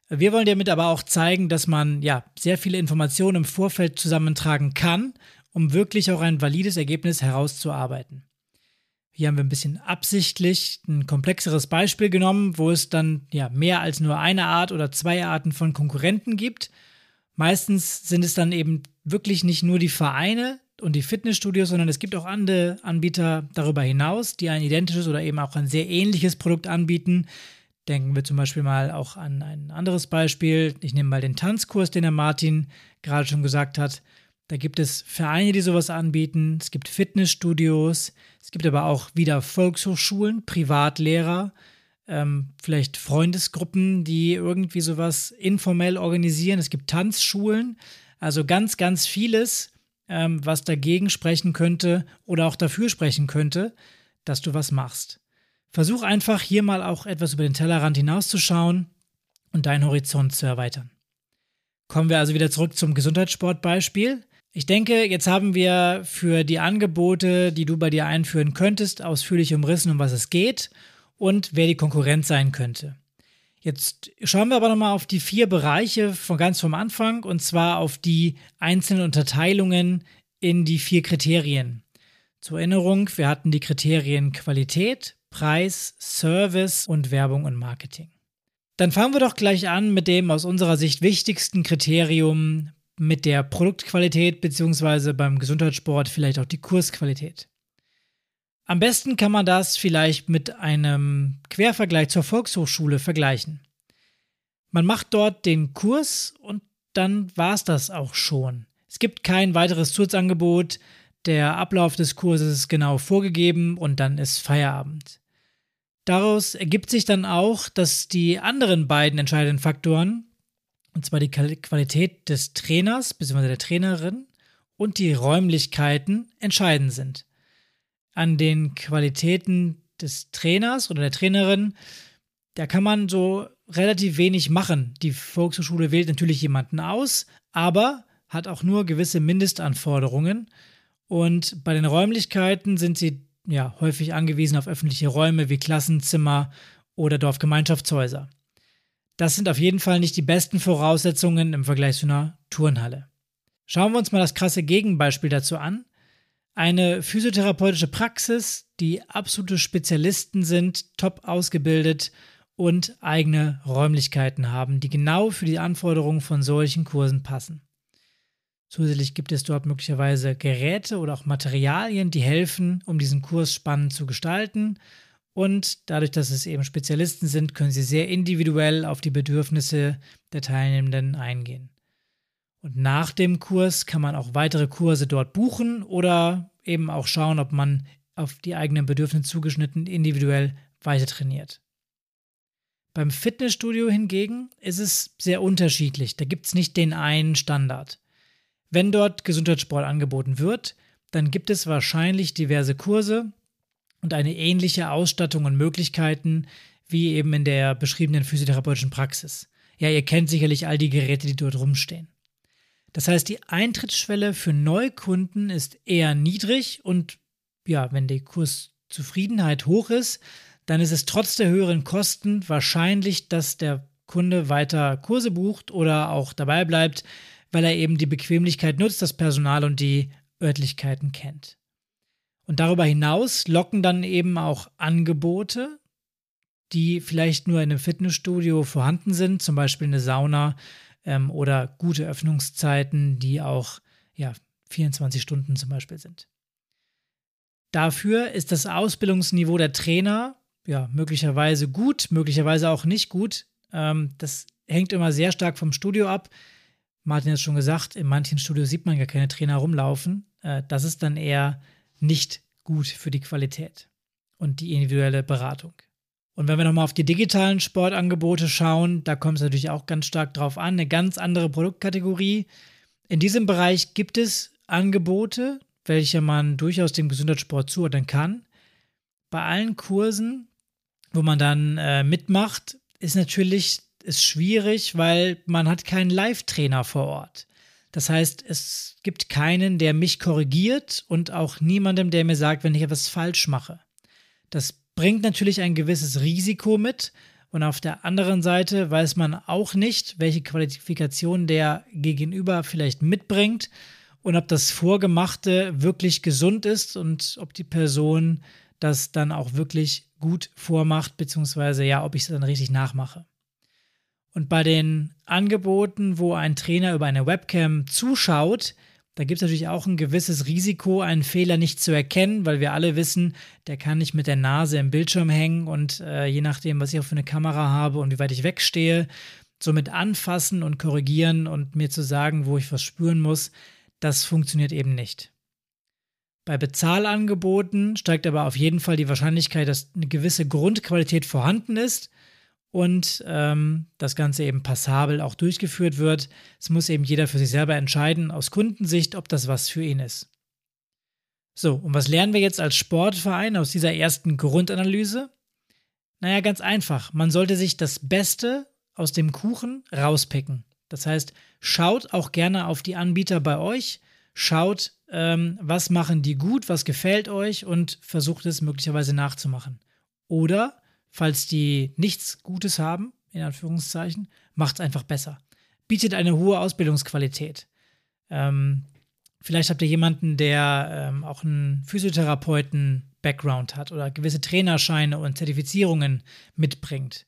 [0.10, 4.74] Wir wollen damit aber auch zeigen, dass man ja sehr viele Informationen im Vorfeld zusammentragen
[4.74, 5.14] kann,
[5.52, 8.24] um wirklich auch ein valides Ergebnis herauszuarbeiten.
[9.12, 13.82] Hier haben wir ein bisschen absichtlich ein komplexeres Beispiel genommen, wo es dann ja mehr
[13.82, 16.72] als nur eine Art oder zwei Arten von Konkurrenten gibt.
[17.36, 22.00] Meistens sind es dann eben wirklich nicht nur die Vereine und die Fitnessstudios, sondern es
[22.00, 26.36] gibt auch andere Anbieter darüber hinaus, die ein identisches oder eben auch ein sehr ähnliches
[26.38, 27.28] Produkt anbieten.
[27.90, 30.76] Denken wir zum Beispiel mal auch an ein anderes Beispiel.
[30.80, 32.68] Ich nehme mal den Tanzkurs, den der Martin
[33.02, 34.04] gerade schon gesagt hat.
[34.48, 36.60] Da gibt es Vereine, die sowas anbieten.
[36.62, 38.14] Es gibt Fitnessstudios.
[38.40, 41.52] Es gibt aber auch wieder Volkshochschulen, Privatlehrer,
[42.08, 46.60] ähm, vielleicht Freundesgruppen, die irgendwie sowas informell organisieren.
[46.60, 47.78] Es gibt Tanzschulen.
[48.20, 49.72] Also ganz, ganz vieles,
[50.08, 53.76] ähm, was dagegen sprechen könnte oder auch dafür sprechen könnte,
[54.26, 55.20] dass du was machst.
[55.72, 58.88] Versuch einfach hier mal auch etwas über den Tellerrand hinauszuschauen
[59.52, 60.92] und deinen Horizont zu erweitern.
[61.88, 64.24] Kommen wir also wieder zurück zum Gesundheitssportbeispiel.
[64.52, 69.54] Ich denke, jetzt haben wir für die Angebote, die du bei dir einführen könntest, ausführlich
[69.54, 70.70] umrissen, um was es geht
[71.18, 72.96] und wer die Konkurrenz sein könnte.
[73.62, 77.78] Jetzt schauen wir aber nochmal auf die vier Bereiche von ganz vom Anfang und zwar
[77.78, 80.04] auf die einzelnen Unterteilungen
[80.40, 81.84] in die vier Kriterien.
[82.40, 88.12] Zur Erinnerung, wir hatten die Kriterien Qualität, Preis, Service und Werbung und Marketing.
[88.78, 93.44] Dann fangen wir doch gleich an mit dem aus unserer Sicht wichtigsten Kriterium mit der
[93.44, 97.50] Produktqualität beziehungsweise beim Gesundheitssport vielleicht auch die Kursqualität.
[98.66, 103.62] Am besten kann man das vielleicht mit einem Quervergleich zur Volkshochschule vergleichen.
[104.72, 106.62] Man macht dort den Kurs und
[106.94, 108.66] dann war es das auch schon.
[108.88, 110.80] Es gibt kein weiteres Zusatzangebot,
[111.26, 115.20] der Ablauf des Kurses ist genau vorgegeben und dann ist Feierabend.
[116.06, 120.26] Daraus ergibt sich dann auch, dass die anderen beiden entscheidenden Faktoren,
[120.96, 123.48] und zwar die Qualität des Trainers bzw.
[123.48, 124.26] der Trainerin
[124.76, 127.26] und die Räumlichkeiten entscheidend sind.
[128.14, 131.76] An den Qualitäten des Trainers oder der Trainerin,
[132.56, 134.94] da kann man so relativ wenig machen.
[135.02, 140.50] Die Volkshochschule wählt natürlich jemanden aus, aber hat auch nur gewisse Mindestanforderungen.
[141.10, 146.52] Und bei den Räumlichkeiten sind sie ja häufig angewiesen auf öffentliche Räume wie Klassenzimmer
[146.96, 148.30] oder Dorfgemeinschaftshäuser.
[149.18, 153.10] Das sind auf jeden Fall nicht die besten Voraussetzungen im Vergleich zu einer Turnhalle.
[153.66, 155.84] Schauen wir uns mal das krasse Gegenbeispiel dazu an.
[156.54, 162.12] Eine physiotherapeutische Praxis, die absolute Spezialisten sind, top ausgebildet
[162.56, 167.62] und eigene Räumlichkeiten haben, die genau für die Anforderungen von solchen Kursen passen.
[168.70, 173.94] Zusätzlich gibt es dort möglicherweise Geräte oder auch Materialien, die helfen, um diesen Kurs spannend
[173.94, 174.78] zu gestalten
[175.34, 179.98] und dadurch, dass es eben Spezialisten sind, können sie sehr individuell auf die Bedürfnisse
[180.34, 181.70] der Teilnehmenden eingehen.
[182.62, 187.40] Und nach dem Kurs kann man auch weitere Kurse dort buchen oder eben auch schauen,
[187.40, 191.62] ob man auf die eigenen Bedürfnisse zugeschnitten individuell weiter trainiert.
[192.94, 196.18] Beim Fitnessstudio hingegen ist es sehr unterschiedlich.
[196.18, 198.00] Da gibt es nicht den einen Standard.
[198.70, 200.76] Wenn dort Gesundheitssport angeboten wird,
[201.12, 203.32] dann gibt es wahrscheinlich diverse Kurse,
[204.02, 206.48] und eine ähnliche Ausstattung und Möglichkeiten
[206.88, 209.48] wie eben in der beschriebenen physiotherapeutischen Praxis.
[209.78, 212.08] Ja, ihr kennt sicherlich all die Geräte, die dort rumstehen.
[212.94, 217.20] Das heißt, die Eintrittsschwelle für Neukunden ist eher niedrig und
[217.68, 220.20] ja, wenn die Kurszufriedenheit hoch ist,
[220.66, 226.10] dann ist es trotz der höheren Kosten wahrscheinlich, dass der Kunde weiter Kurse bucht oder
[226.10, 227.04] auch dabei bleibt,
[227.52, 231.58] weil er eben die Bequemlichkeit nutzt, das Personal und die Örtlichkeiten kennt.
[232.46, 235.80] Und darüber hinaus locken dann eben auch Angebote,
[236.72, 240.56] die vielleicht nur in einem Fitnessstudio vorhanden sind, zum Beispiel eine Sauna
[241.06, 243.80] ähm, oder gute Öffnungszeiten, die auch
[244.16, 244.34] ja,
[244.70, 246.28] 24 Stunden zum Beispiel sind.
[247.72, 250.36] Dafür ist das Ausbildungsniveau der Trainer
[250.66, 253.46] ja möglicherweise gut, möglicherweise auch nicht gut.
[253.72, 256.30] Ähm, das hängt immer sehr stark vom Studio ab.
[257.10, 260.26] Martin hat es schon gesagt, in manchen Studios sieht man gar keine Trainer rumlaufen.
[260.42, 261.62] Äh, das ist dann eher
[262.00, 263.90] nicht gut für die Qualität
[264.38, 265.74] und die individuelle Beratung.
[266.36, 270.06] Und wenn wir nochmal auf die digitalen Sportangebote schauen, da kommt es natürlich auch ganz
[270.06, 272.46] stark drauf an, eine ganz andere Produktkategorie.
[273.10, 278.46] In diesem Bereich gibt es Angebote, welche man durchaus dem Gesundheitssport zuordnen kann.
[279.32, 280.48] Bei allen Kursen,
[281.12, 287.08] wo man dann äh, mitmacht, ist natürlich ist schwierig, weil man hat keinen Live-Trainer vor
[287.08, 287.48] Ort.
[287.92, 292.76] Das heißt, es gibt keinen, der mich korrigiert und auch niemandem, der mir sagt, wenn
[292.76, 293.80] ich etwas falsch mache.
[294.50, 297.14] Das bringt natürlich ein gewisses Risiko mit.
[297.52, 303.72] Und auf der anderen Seite weiß man auch nicht, welche Qualifikation der Gegenüber vielleicht mitbringt
[304.22, 308.44] und ob das Vorgemachte wirklich gesund ist und ob die Person
[308.80, 313.26] das dann auch wirklich gut vormacht, beziehungsweise ja, ob ich es dann richtig nachmache.
[314.34, 318.76] Und bei den Angeboten, wo ein Trainer über eine Webcam zuschaut,
[319.16, 322.72] da gibt es natürlich auch ein gewisses Risiko, einen Fehler nicht zu erkennen, weil wir
[322.72, 323.36] alle wissen,
[323.68, 327.00] der kann nicht mit der Nase im Bildschirm hängen und äh, je nachdem, was ich
[327.00, 329.08] auch für eine Kamera habe und wie weit ich wegstehe,
[329.62, 333.52] somit anfassen und korrigieren und mir zu sagen, wo ich was spüren muss,
[334.00, 335.34] das funktioniert eben nicht.
[336.46, 342.10] Bei Bezahlangeboten steigt aber auf jeden Fall die Wahrscheinlichkeit, dass eine gewisse Grundqualität vorhanden ist
[342.72, 346.30] und ähm, das Ganze eben passabel auch durchgeführt wird.
[346.60, 350.00] Es muss eben jeder für sich selber entscheiden, aus Kundensicht, ob das was für ihn
[350.00, 350.30] ist.
[351.56, 355.30] So, und was lernen wir jetzt als Sportverein aus dieser ersten Grundanalyse?
[356.20, 357.14] Naja, ganz einfach.
[357.14, 360.64] Man sollte sich das Beste aus dem Kuchen rauspicken.
[360.90, 364.02] Das heißt, schaut auch gerne auf die Anbieter bei euch,
[364.34, 369.80] schaut, ähm, was machen die gut, was gefällt euch und versucht es möglicherweise nachzumachen.
[370.28, 370.79] Oder
[371.12, 375.40] falls die nichts Gutes haben, in Anführungszeichen, macht es einfach besser.
[375.88, 377.68] Bietet eine hohe Ausbildungsqualität.
[378.30, 378.86] Ähm,
[379.42, 386.24] vielleicht habt ihr jemanden, der ähm, auch einen Physiotherapeuten-Background hat oder gewisse Trainerscheine und Zertifizierungen
[386.56, 387.26] mitbringt.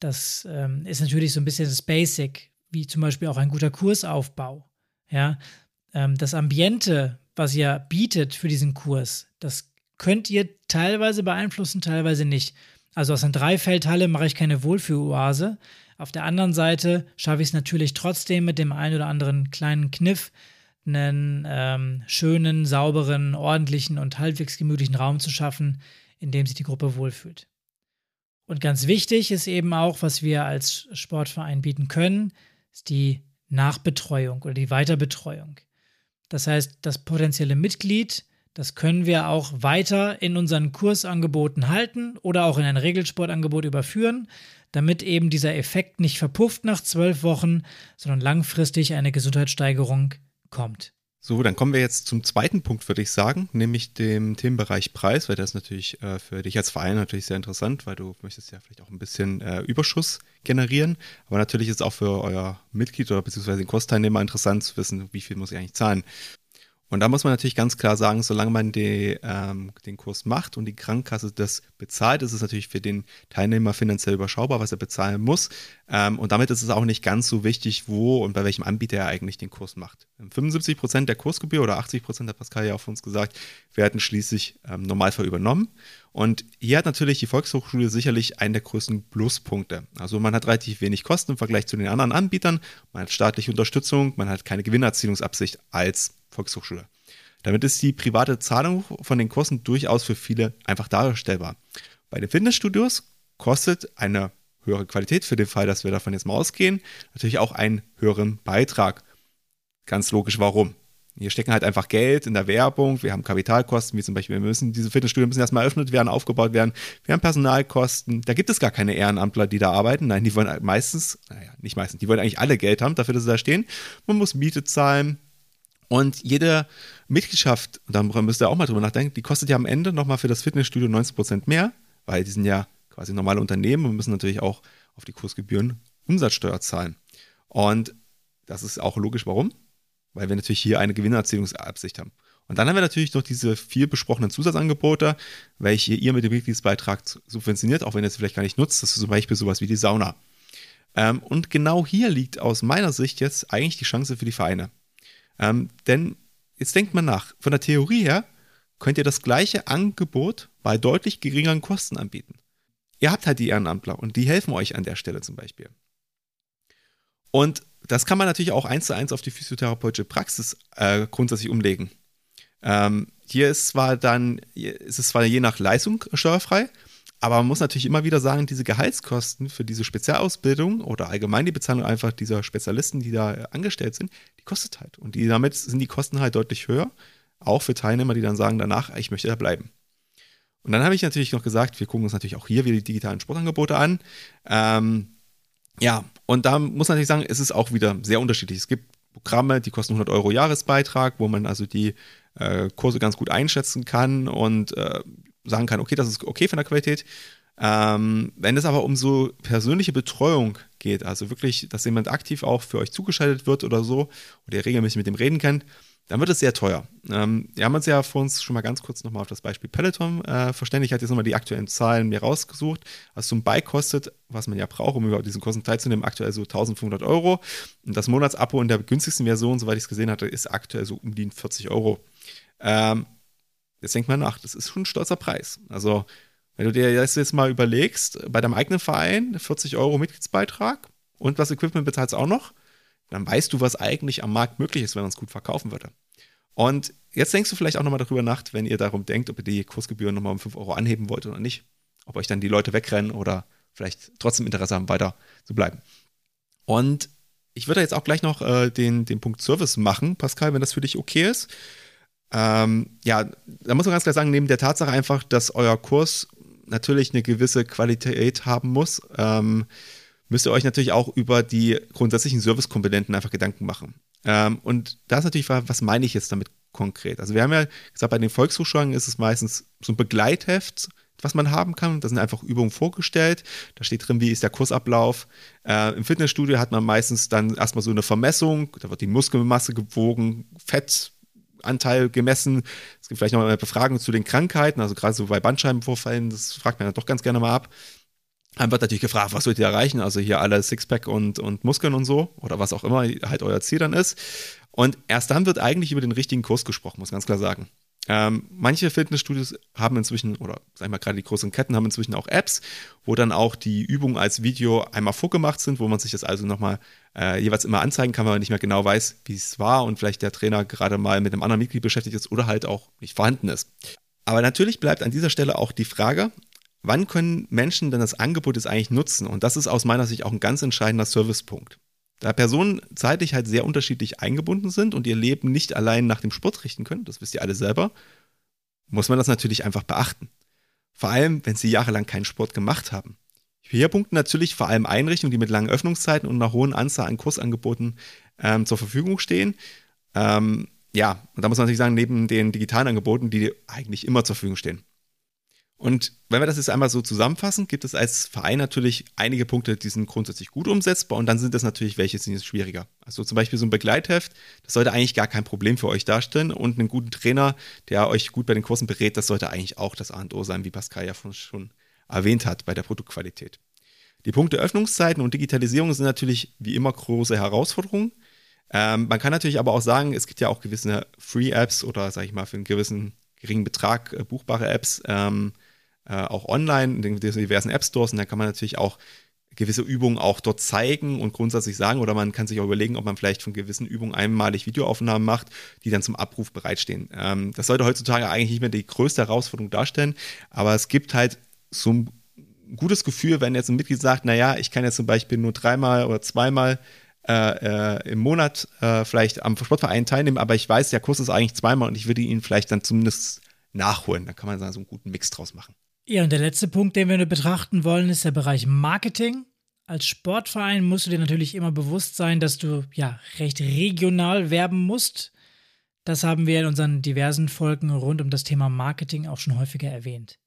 [0.00, 3.70] Das ähm, ist natürlich so ein bisschen das Basic, wie zum Beispiel auch ein guter
[3.70, 4.68] Kursaufbau.
[5.08, 5.38] Ja,
[5.94, 9.71] ähm, das Ambiente, was ihr bietet für diesen Kurs, das
[10.02, 12.56] könnt ihr teilweise beeinflussen, teilweise nicht.
[12.92, 15.58] Also aus einer Dreifeldhalle mache ich keine Wohlfühloase.
[15.96, 19.92] Auf der anderen Seite schaffe ich es natürlich trotzdem mit dem einen oder anderen kleinen
[19.92, 20.32] Kniff,
[20.84, 25.80] einen ähm, schönen, sauberen, ordentlichen und halbwegs gemütlichen Raum zu schaffen,
[26.18, 27.46] in dem sich die Gruppe wohlfühlt.
[28.46, 32.32] Und ganz wichtig ist eben auch, was wir als Sportverein bieten können,
[32.72, 35.60] ist die Nachbetreuung oder die Weiterbetreuung.
[36.28, 42.44] Das heißt, das potenzielle Mitglied das können wir auch weiter in unseren Kursangeboten halten oder
[42.44, 44.28] auch in ein Regelsportangebot überführen,
[44.72, 47.62] damit eben dieser Effekt nicht verpufft nach zwölf Wochen,
[47.96, 50.14] sondern langfristig eine Gesundheitssteigerung
[50.50, 50.92] kommt.
[51.24, 55.28] So, dann kommen wir jetzt zum zweiten Punkt, würde ich sagen, nämlich dem Themenbereich Preis,
[55.28, 58.50] weil das ist natürlich äh, für dich als Verein natürlich sehr interessant, weil du möchtest
[58.50, 60.96] ja vielleicht auch ein bisschen äh, Überschuss generieren.
[61.26, 65.20] Aber natürlich ist auch für euer Mitglied oder beziehungsweise den Kursteilnehmer interessant zu wissen, wie
[65.20, 66.02] viel muss ich eigentlich zahlen.
[66.92, 70.58] Und da muss man natürlich ganz klar sagen, solange man die, ähm, den Kurs macht
[70.58, 74.76] und die Krankenkasse das bezahlt, ist es natürlich für den Teilnehmer finanziell überschaubar, was er
[74.76, 75.48] bezahlen muss.
[75.88, 78.98] Ähm, und damit ist es auch nicht ganz so wichtig, wo und bei welchem Anbieter
[78.98, 80.06] er eigentlich den Kurs macht.
[80.18, 83.40] 75 Prozent der Kursgebühr oder 80 Prozent, hat Pascal ja auch von uns gesagt,
[83.72, 85.68] werden schließlich ähm, Normalfall übernommen.
[86.12, 89.84] Und hier hat natürlich die Volkshochschule sicherlich einen der größten Pluspunkte.
[89.98, 92.60] Also man hat relativ wenig Kosten im Vergleich zu den anderen Anbietern,
[92.92, 96.86] man hat staatliche Unterstützung, man hat keine Gewinnerzielungsabsicht als Volkshochschule.
[97.42, 101.56] Damit ist die private Zahlung von den Kursen durchaus für viele einfach darstellbar.
[102.10, 104.30] Bei den Fitnessstudios kostet eine
[104.64, 106.80] höhere Qualität, für den Fall, dass wir davon jetzt mal ausgehen,
[107.14, 109.02] natürlich auch einen höheren Beitrag.
[109.86, 110.76] Ganz logisch, warum?
[111.18, 114.40] Hier stecken halt einfach Geld in der Werbung, wir haben Kapitalkosten, wie zum Beispiel, wir
[114.40, 116.72] müssen, diese Fitnessstudios müssen erstmal eröffnet werden, aufgebaut werden,
[117.04, 120.48] wir haben Personalkosten, da gibt es gar keine Ehrenamtler, die da arbeiten, nein, die wollen
[120.62, 123.66] meistens, naja, nicht meistens, die wollen eigentlich alle Geld haben dafür, dass sie da stehen.
[124.06, 125.18] Man muss Miete zahlen,
[125.92, 126.66] und jede
[127.06, 130.26] Mitgliedschaft, da müsst ihr auch mal drüber nachdenken, die kostet ja am Ende nochmal für
[130.26, 131.74] das Fitnessstudio 90% mehr,
[132.06, 134.62] weil die sind ja quasi normale Unternehmen und müssen natürlich auch
[134.96, 136.96] auf die Kursgebühren Umsatzsteuer zahlen.
[137.48, 137.94] Und
[138.46, 139.52] das ist auch logisch, warum?
[140.14, 142.12] Weil wir natürlich hier eine Gewinnerzielungsabsicht haben.
[142.48, 145.18] Und dann haben wir natürlich noch diese viel besprochenen Zusatzangebote,
[145.58, 148.82] welche ihr mit dem Mitgliedsbeitrag subventioniert, auch wenn ihr es vielleicht gar nicht nutzt.
[148.82, 150.14] Das ist zum Beispiel sowas wie die Sauna.
[150.94, 154.70] Ähm, und genau hier liegt aus meiner Sicht jetzt eigentlich die Chance für die Vereine.
[155.38, 156.16] Ähm, denn
[156.56, 158.24] jetzt denkt man nach, von der Theorie her
[158.78, 162.34] könnt ihr das gleiche Angebot bei deutlich geringeren Kosten anbieten.
[162.98, 165.68] Ihr habt halt die Ehrenamtler und die helfen euch an der Stelle zum Beispiel.
[167.30, 171.50] Und das kann man natürlich auch eins zu eins auf die physiotherapeutische Praxis äh, grundsätzlich
[171.50, 171.90] umlegen.
[172.62, 176.68] Ähm, hier ist zwar dann, ist es zwar je nach Leistung steuerfrei,
[177.22, 181.52] Aber man muss natürlich immer wieder sagen, diese Gehaltskosten für diese Spezialausbildung oder allgemein die
[181.52, 184.98] Bezahlung einfach dieser Spezialisten, die da angestellt sind, die kostet halt.
[184.98, 186.90] Und die, damit sind die Kosten halt deutlich höher.
[187.38, 189.70] Auch für Teilnehmer, die dann sagen danach, ich möchte da bleiben.
[190.64, 192.82] Und dann habe ich natürlich noch gesagt, wir gucken uns natürlich auch hier wieder die
[192.82, 194.00] digitalen Sportangebote an.
[194.44, 195.18] Ähm,
[195.78, 198.58] ja, und da muss man natürlich sagen, es ist auch wieder sehr unterschiedlich.
[198.58, 201.94] Es gibt Programme, die kosten 100 Euro Jahresbeitrag, wo man also die
[202.34, 205.00] äh, Kurse ganz gut einschätzen kann und äh,
[205.44, 207.04] sagen kann, okay, das ist okay von der Qualität.
[207.58, 212.62] Ähm, wenn es aber um so persönliche Betreuung geht, also wirklich, dass jemand aktiv auch
[212.62, 214.08] für euch zugeschaltet wird oder so,
[214.46, 215.64] oder ihr regelmäßig mit dem reden könnt,
[216.08, 216.86] dann wird es sehr teuer.
[217.08, 219.70] Ähm, wir haben uns ja vor uns schon mal ganz kurz nochmal auf das Beispiel
[219.70, 222.84] Peloton äh, verständigt, hat jetzt nochmal die aktuellen Zahlen mir rausgesucht.
[223.14, 226.32] Was so ein Bike kostet, was man ja braucht, um überhaupt diesen Kursen teilzunehmen, aktuell
[226.32, 227.40] so 1500 Euro.
[227.86, 230.96] Und das Monatsabo in der günstigsten Version, soweit ich es gesehen hatte, ist aktuell so
[230.96, 232.00] um die 40 Euro.
[232.60, 233.06] Ähm,
[233.82, 235.60] jetzt denkt man nach, das ist schon ein stolzer Preis.
[235.68, 236.06] Also,
[236.56, 241.38] wenn du dir das jetzt mal überlegst, bei deinem eigenen Verein 40 Euro Mitgliedsbeitrag und
[241.38, 242.52] das Equipment bezahlst auch noch,
[243.10, 245.90] dann weißt du, was eigentlich am Markt möglich ist, wenn man es gut verkaufen würde.
[246.54, 249.44] Und jetzt denkst du vielleicht auch nochmal darüber nach, wenn ihr darum denkt, ob ihr
[249.44, 251.64] die Kursgebühren nochmal um 5 Euro anheben wollt oder nicht.
[252.06, 255.14] Ob euch dann die Leute wegrennen oder vielleicht trotzdem Interesse haben, weiter
[255.44, 255.78] zu bleiben.
[256.64, 257.08] Und
[257.54, 260.72] ich würde jetzt auch gleich noch äh, den, den Punkt Service machen, Pascal, wenn das
[260.72, 261.48] für dich okay ist.
[262.32, 266.28] Ähm, ja, da muss man ganz klar sagen, neben der Tatsache einfach, dass euer Kurs
[266.66, 269.66] natürlich eine gewisse Qualität haben muss, ähm,
[270.28, 273.94] müsst ihr euch natürlich auch über die grundsätzlichen Servicekomponenten einfach Gedanken machen.
[274.24, 277.20] Ähm, und da ist natürlich, was meine ich jetzt damit konkret?
[277.20, 280.88] Also wir haben ja gesagt, bei den Volkshochschulen ist es meistens so ein Begleitheft,
[281.20, 282.00] was man haben kann.
[282.00, 283.44] Da sind einfach Übungen vorgestellt.
[283.74, 285.28] Da steht drin, wie ist der Kursablauf.
[285.64, 288.74] Äh, Im Fitnessstudio hat man meistens dann erstmal so eine Vermessung.
[288.80, 291.12] Da wird die Muskelmasse gewogen, Fett,
[291.64, 292.62] Anteil gemessen.
[293.00, 296.52] Es gibt vielleicht noch eine Befragung zu den Krankheiten, also gerade so bei Bandscheibenvorfällen, das
[296.52, 297.68] fragt man ja doch ganz gerne mal ab.
[298.56, 300.00] Dann wird natürlich gefragt, was wollt ihr erreichen?
[300.00, 303.60] Also hier alle Sixpack und, und Muskeln und so oder was auch immer halt euer
[303.60, 304.18] Ziel dann ist.
[304.70, 307.68] Und erst dann wird eigentlich über den richtigen Kurs gesprochen, muss ganz klar sagen.
[308.08, 312.14] Ähm, manche Fitnessstudios haben inzwischen, oder sag ich mal, gerade die großen Ketten haben inzwischen
[312.14, 312.60] auch Apps,
[313.04, 316.44] wo dann auch die Übungen als Video einmal vorgemacht sind, wo man sich das also
[316.44, 316.80] nochmal
[317.16, 319.98] äh, jeweils immer anzeigen kann, weil man nicht mehr genau weiß, wie es war und
[319.98, 323.16] vielleicht der Trainer gerade mal mit einem anderen Mitglied beschäftigt ist oder halt auch nicht
[323.16, 323.70] vorhanden ist.
[324.24, 326.30] Aber natürlich bleibt an dieser Stelle auch die Frage,
[326.82, 329.26] wann können Menschen denn das Angebot jetzt eigentlich nutzen?
[329.26, 331.78] Und das ist aus meiner Sicht auch ein ganz entscheidender Servicepunkt.
[332.20, 336.30] Da Personen zeitlich halt sehr unterschiedlich eingebunden sind und ihr Leben nicht allein nach dem
[336.30, 337.90] Sport richten können, das wisst ihr alle selber,
[338.88, 340.28] muss man das natürlich einfach beachten.
[340.92, 343.16] Vor allem, wenn sie jahrelang keinen Sport gemacht haben.
[343.72, 347.16] Hier punkten natürlich vor allem Einrichtungen, die mit langen Öffnungszeiten und einer hohen Anzahl an
[347.16, 347.96] Kursangeboten
[348.38, 349.54] ähm, zur Verfügung stehen.
[350.14, 354.24] Ähm, ja, und da muss man natürlich sagen, neben den digitalen Angeboten, die eigentlich immer
[354.24, 354.82] zur Verfügung stehen.
[355.78, 359.74] Und wenn wir das jetzt einmal so zusammenfassen, gibt es als Verein natürlich einige Punkte,
[359.76, 362.86] die sind grundsätzlich gut umsetzbar und dann sind es natürlich welche, die sind schwieriger.
[363.00, 364.32] Also zum Beispiel so ein Begleitheft,
[364.64, 367.56] das sollte eigentlich gar kein Problem für euch darstellen und einen guten Trainer,
[367.88, 370.44] der euch gut bei den Kursen berät, das sollte eigentlich auch das A und O
[370.44, 371.70] sein, wie Pascal ja schon
[372.08, 373.60] erwähnt hat bei der Produktqualität.
[374.24, 378.12] Die Punkte Öffnungszeiten und Digitalisierung sind natürlich wie immer große Herausforderungen.
[378.72, 382.26] Ähm, man kann natürlich aber auch sagen, es gibt ja auch gewisse Free-Apps oder, sage
[382.26, 385.52] ich mal, für einen gewissen geringen Betrag äh, buchbare Apps, ähm,
[386.06, 388.98] äh, auch online in den diversen App Stores und dann kann man natürlich auch
[389.54, 393.04] gewisse Übungen auch dort zeigen und grundsätzlich sagen oder man kann sich auch überlegen, ob
[393.04, 395.48] man vielleicht von gewissen Übungen einmalig Videoaufnahmen macht,
[395.84, 397.10] die dann zum Abruf bereitstehen.
[397.14, 400.14] Ähm, das sollte heutzutage eigentlich nicht mehr die größte Herausforderung darstellen,
[400.48, 401.38] aber es gibt halt
[401.72, 402.10] so ein
[402.76, 406.06] gutes Gefühl, wenn jetzt ein Mitglied sagt, naja, ich kann jetzt zum Beispiel nur dreimal
[406.06, 406.78] oder zweimal
[407.28, 411.30] äh, äh, im Monat äh, vielleicht am Sportverein teilnehmen, aber ich weiß, der Kurs ist
[411.30, 414.26] eigentlich zweimal und ich würde ihn vielleicht dann zumindest nachholen.
[414.26, 415.74] Da kann man so einen guten Mix draus machen.
[416.04, 419.46] Ja, und der letzte Punkt, den wir nur betrachten wollen, ist der Bereich Marketing.
[419.86, 424.80] Als Sportverein musst du dir natürlich immer bewusst sein, dass du ja recht regional werben
[424.80, 425.32] musst.
[426.04, 429.88] Das haben wir in unseren diversen Folgen rund um das Thema Marketing auch schon häufiger
[429.88, 430.40] erwähnt.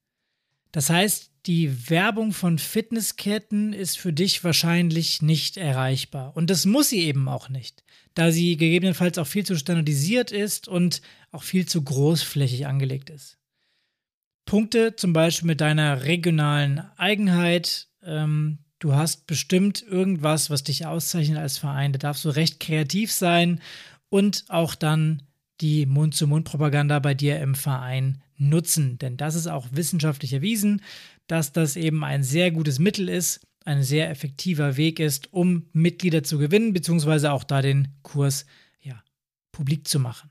[0.75, 6.35] Das heißt, die Werbung von Fitnessketten ist für dich wahrscheinlich nicht erreichbar.
[6.35, 10.67] Und das muss sie eben auch nicht, da sie gegebenenfalls auch viel zu standardisiert ist
[10.67, 13.37] und auch viel zu großflächig angelegt ist.
[14.43, 17.87] Punkte zum Beispiel mit deiner regionalen Eigenheit.
[18.03, 21.93] Ähm, du hast bestimmt irgendwas, was dich auszeichnet als Verein.
[21.93, 23.61] Da darfst du recht kreativ sein
[24.09, 25.23] und auch dann
[25.61, 28.97] die Mund-zu-Mund-Propaganda bei dir im Verein nutzen.
[28.97, 30.81] Denn das ist auch wissenschaftlich erwiesen,
[31.27, 36.23] dass das eben ein sehr gutes Mittel ist, ein sehr effektiver Weg ist, um Mitglieder
[36.23, 38.45] zu gewinnen, beziehungsweise auch da den Kurs
[38.81, 39.03] ja,
[39.51, 40.29] publik zu machen.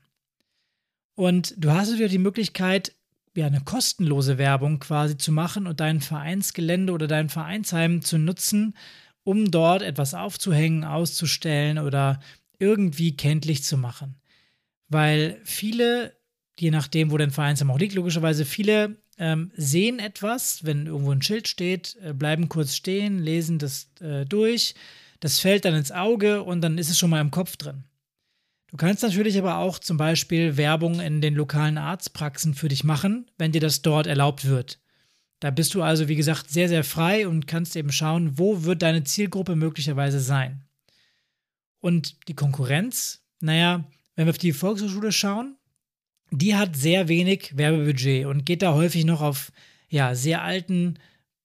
[1.15, 2.95] Und du hast wieder die Möglichkeit,
[3.35, 8.75] ja, eine kostenlose Werbung quasi zu machen und dein Vereinsgelände oder dein Vereinsheim zu nutzen,
[9.23, 12.19] um dort etwas aufzuhängen, auszustellen oder
[12.59, 14.15] irgendwie kenntlich zu machen.
[14.87, 16.15] Weil viele,
[16.59, 21.21] je nachdem, wo dein Vereinsheim auch liegt, logischerweise, viele ähm, sehen etwas, wenn irgendwo ein
[21.21, 24.75] Schild steht, äh, bleiben kurz stehen, lesen das äh, durch,
[25.19, 27.83] das fällt dann ins Auge und dann ist es schon mal im Kopf drin.
[28.71, 33.31] Du kannst natürlich aber auch zum Beispiel Werbung in den lokalen Arztpraxen für dich machen,
[33.37, 34.79] wenn dir das dort erlaubt wird.
[35.39, 38.81] Da bist du also, wie gesagt, sehr, sehr frei und kannst eben schauen, wo wird
[38.81, 40.65] deine Zielgruppe möglicherweise sein.
[41.79, 43.85] Und die Konkurrenz, naja,
[44.15, 45.55] wenn wir auf die Volkshochschule schauen,
[46.31, 49.51] die hat sehr wenig Werbebudget und geht da häufig noch auf
[49.89, 50.99] ja, sehr alten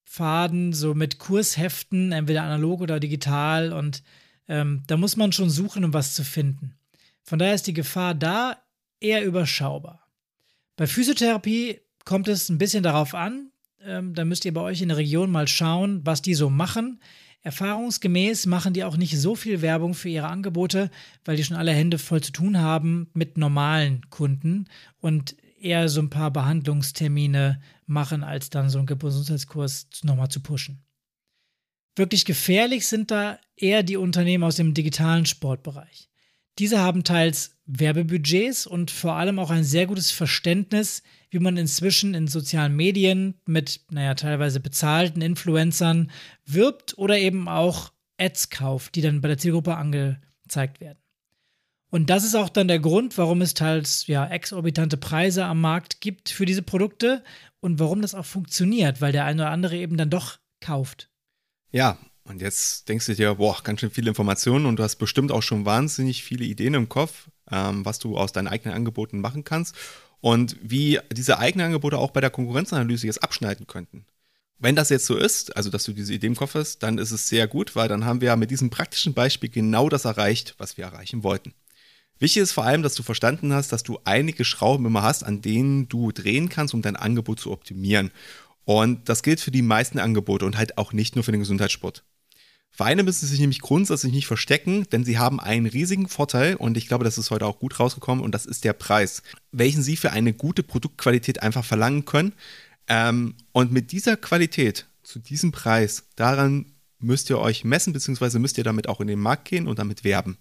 [0.05, 3.73] Faden, so mit Kursheften, entweder analog oder digital.
[3.73, 4.03] Und
[4.49, 6.75] ähm, da muss man schon suchen, um was zu finden.
[7.23, 8.57] Von daher ist die Gefahr da
[8.99, 10.07] eher überschaubar.
[10.77, 13.53] Bei Physiotherapie kommt es ein bisschen darauf an.
[13.85, 17.01] Ähm, da müsst ihr bei euch in der Region mal schauen, was die so machen.
[17.43, 20.91] Erfahrungsgemäß machen die auch nicht so viel Werbung für ihre Angebote,
[21.25, 24.67] weil die schon alle Hände voll zu tun haben mit normalen Kunden
[25.01, 30.83] und eher so ein paar Behandlungstermine machen, als dann so einen Gesundheitskurs nochmal zu pushen.
[31.97, 36.09] Wirklich gefährlich sind da eher die Unternehmen aus dem digitalen Sportbereich.
[36.59, 42.15] Diese haben teils Werbebudgets und vor allem auch ein sehr gutes Verständnis, wie man inzwischen
[42.15, 46.11] in sozialen Medien mit, naja, teilweise bezahlten Influencern
[46.45, 50.99] wirbt oder eben auch Ads kauft, die dann bei der Zielgruppe angezeigt werden.
[51.91, 56.01] Und das ist auch dann der Grund, warum es teils ja exorbitante Preise am Markt
[56.01, 57.25] gibt für diese Produkte
[57.61, 61.09] und warum das auch funktioniert, weil der eine oder andere eben dann doch kauft.
[61.73, 65.33] Ja, und jetzt denkst du dir, boah, ganz schön viele Informationen und du hast bestimmt
[65.33, 69.43] auch schon wahnsinnig viele Ideen im Kopf, ähm, was du aus deinen eigenen Angeboten machen
[69.43, 69.77] kannst
[70.21, 74.05] und wie diese eigenen Angebote auch bei der Konkurrenzanalyse jetzt abschneiden könnten.
[74.59, 77.13] Wenn das jetzt so ist, also dass du diese Idee im Kopf hast, dann ist
[77.13, 80.77] es sehr gut, weil dann haben wir mit diesem praktischen Beispiel genau das erreicht, was
[80.77, 81.55] wir erreichen wollten.
[82.19, 85.41] Wichtig ist vor allem, dass du verstanden hast, dass du einige Schrauben immer hast, an
[85.41, 88.11] denen du drehen kannst, um dein Angebot zu optimieren.
[88.67, 92.05] Und das gilt für die meisten Angebote und halt auch nicht nur für den Gesundheitssport.
[92.73, 96.87] Vereine müssen sich nämlich grundsätzlich nicht verstecken, denn sie haben einen riesigen Vorteil und ich
[96.87, 100.13] glaube, das ist heute auch gut rausgekommen und das ist der Preis, welchen sie für
[100.13, 102.33] eine gute Produktqualität einfach verlangen können.
[102.89, 106.67] Ähm, und mit dieser Qualität, zu diesem Preis, daran
[106.99, 110.05] müsst ihr euch messen, beziehungsweise müsst ihr damit auch in den Markt gehen und damit
[110.05, 110.39] werben.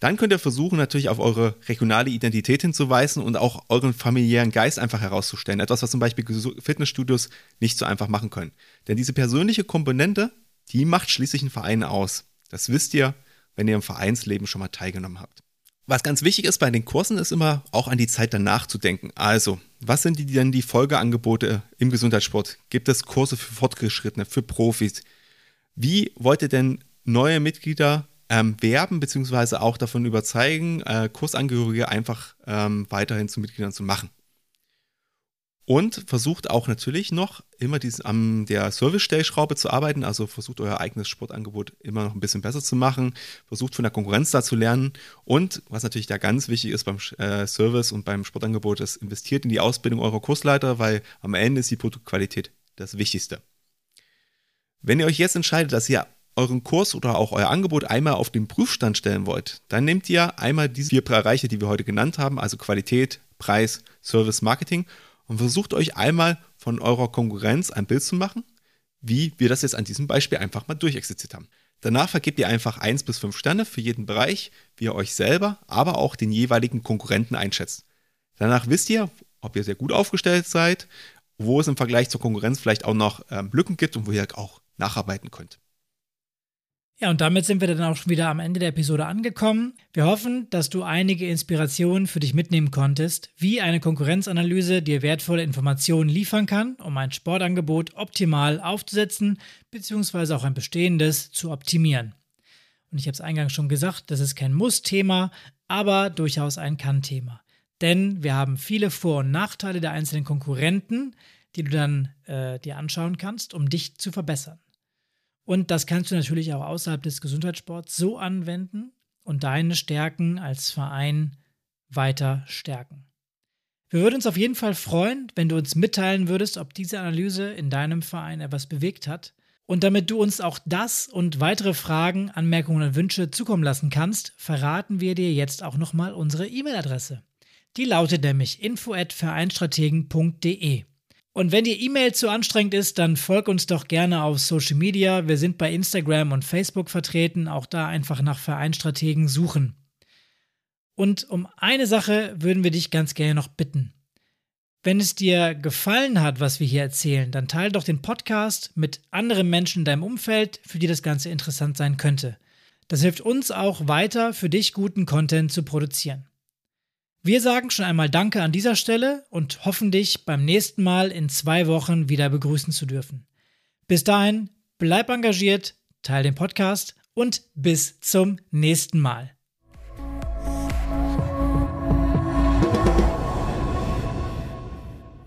[0.00, 4.78] Dann könnt ihr versuchen, natürlich auf eure regionale Identität hinzuweisen und auch euren familiären Geist
[4.78, 5.60] einfach herauszustellen.
[5.60, 6.24] Etwas, was zum Beispiel
[6.58, 7.28] Fitnessstudios
[7.60, 8.52] nicht so einfach machen können.
[8.88, 10.32] Denn diese persönliche Komponente
[10.72, 12.24] die macht schließlich einen Verein aus.
[12.48, 13.14] Das wisst ihr,
[13.56, 15.42] wenn ihr im Vereinsleben schon mal teilgenommen habt.
[15.86, 18.78] Was ganz wichtig ist bei den Kursen, ist immer auch an die Zeit danach zu
[18.78, 19.10] denken.
[19.16, 22.58] Also, was sind die denn die Folgeangebote im Gesundheitssport?
[22.70, 25.02] Gibt es Kurse für Fortgeschrittene, für Profis?
[25.74, 32.36] Wie wollt ihr denn neue Mitglieder ähm, werben, beziehungsweise auch davon überzeugen, äh, Kursangehörige einfach
[32.46, 34.10] ähm, weiterhin zu Mitgliedern zu machen?
[35.70, 40.80] Und versucht auch natürlich noch immer dies, an der Service-Stellschraube zu arbeiten, also versucht euer
[40.80, 43.14] eigenes Sportangebot immer noch ein bisschen besser zu machen,
[43.46, 44.92] versucht von der Konkurrenz da zu lernen.
[45.24, 49.44] Und was natürlich da ganz wichtig ist beim äh, Service und beim Sportangebot, ist investiert
[49.44, 53.40] in die Ausbildung eurer Kursleiter, weil am Ende ist die Produktqualität das Wichtigste.
[54.82, 56.04] Wenn ihr euch jetzt entscheidet, dass ihr
[56.34, 60.36] euren Kurs oder auch euer Angebot einmal auf den Prüfstand stellen wollt, dann nehmt ihr
[60.36, 64.86] einmal diese vier Bereiche, die wir heute genannt haben, also Qualität, Preis, Service, Marketing
[65.30, 68.42] und versucht euch einmal von eurer Konkurrenz ein Bild zu machen,
[69.00, 71.46] wie wir das jetzt an diesem Beispiel einfach mal durchexerziert haben.
[71.80, 75.60] Danach vergebt ihr einfach 1 bis 5 Sterne für jeden Bereich, wie ihr euch selber,
[75.68, 77.84] aber auch den jeweiligen Konkurrenten einschätzt.
[78.38, 79.08] Danach wisst ihr,
[79.40, 80.88] ob ihr sehr gut aufgestellt seid,
[81.38, 84.26] wo es im Vergleich zur Konkurrenz vielleicht auch noch ähm, Lücken gibt und wo ihr
[84.36, 85.60] auch nacharbeiten könnt.
[87.02, 89.72] Ja, und damit sind wir dann auch schon wieder am Ende der Episode angekommen.
[89.94, 95.42] Wir hoffen, dass du einige Inspirationen für dich mitnehmen konntest, wie eine Konkurrenzanalyse dir wertvolle
[95.42, 99.38] Informationen liefern kann, um ein Sportangebot optimal aufzusetzen
[99.70, 100.34] bzw.
[100.34, 102.14] auch ein bestehendes zu optimieren.
[102.90, 105.30] Und ich habe es eingangs schon gesagt, das ist kein Muss-Thema,
[105.68, 107.40] aber durchaus ein Kann-Thema.
[107.80, 111.16] Denn wir haben viele Vor- und Nachteile der einzelnen Konkurrenten,
[111.56, 114.58] die du dann äh, dir anschauen kannst, um dich zu verbessern.
[115.50, 118.92] Und das kannst du natürlich auch außerhalb des Gesundheitssports so anwenden
[119.24, 121.32] und deine Stärken als Verein
[121.88, 123.06] weiter stärken.
[123.88, 127.50] Wir würden uns auf jeden Fall freuen, wenn du uns mitteilen würdest, ob diese Analyse
[127.50, 129.34] in deinem Verein etwas bewegt hat.
[129.66, 134.32] Und damit du uns auch das und weitere Fragen, Anmerkungen und Wünsche zukommen lassen kannst,
[134.36, 137.24] verraten wir dir jetzt auch nochmal unsere E-Mail-Adresse.
[137.76, 140.84] Die lautet nämlich info@vereinstrategen.de.
[141.32, 145.28] Und wenn dir E-Mail zu anstrengend ist, dann folg uns doch gerne auf Social Media.
[145.28, 147.46] Wir sind bei Instagram und Facebook vertreten.
[147.46, 149.76] Auch da einfach nach Vereinstrategen suchen.
[150.96, 153.94] Und um eine Sache würden wir dich ganz gerne noch bitten.
[154.82, 159.02] Wenn es dir gefallen hat, was wir hier erzählen, dann teile doch den Podcast mit
[159.10, 162.38] anderen Menschen in deinem Umfeld, für die das Ganze interessant sein könnte.
[162.88, 166.29] Das hilft uns auch weiter, für dich guten Content zu produzieren.
[167.22, 171.28] Wir sagen schon einmal Danke an dieser Stelle und hoffen dich beim nächsten Mal in
[171.28, 173.26] zwei Wochen wieder begrüßen zu dürfen.
[173.86, 174.48] Bis dahin,
[174.78, 179.36] bleib engagiert, teile den Podcast und bis zum nächsten Mal.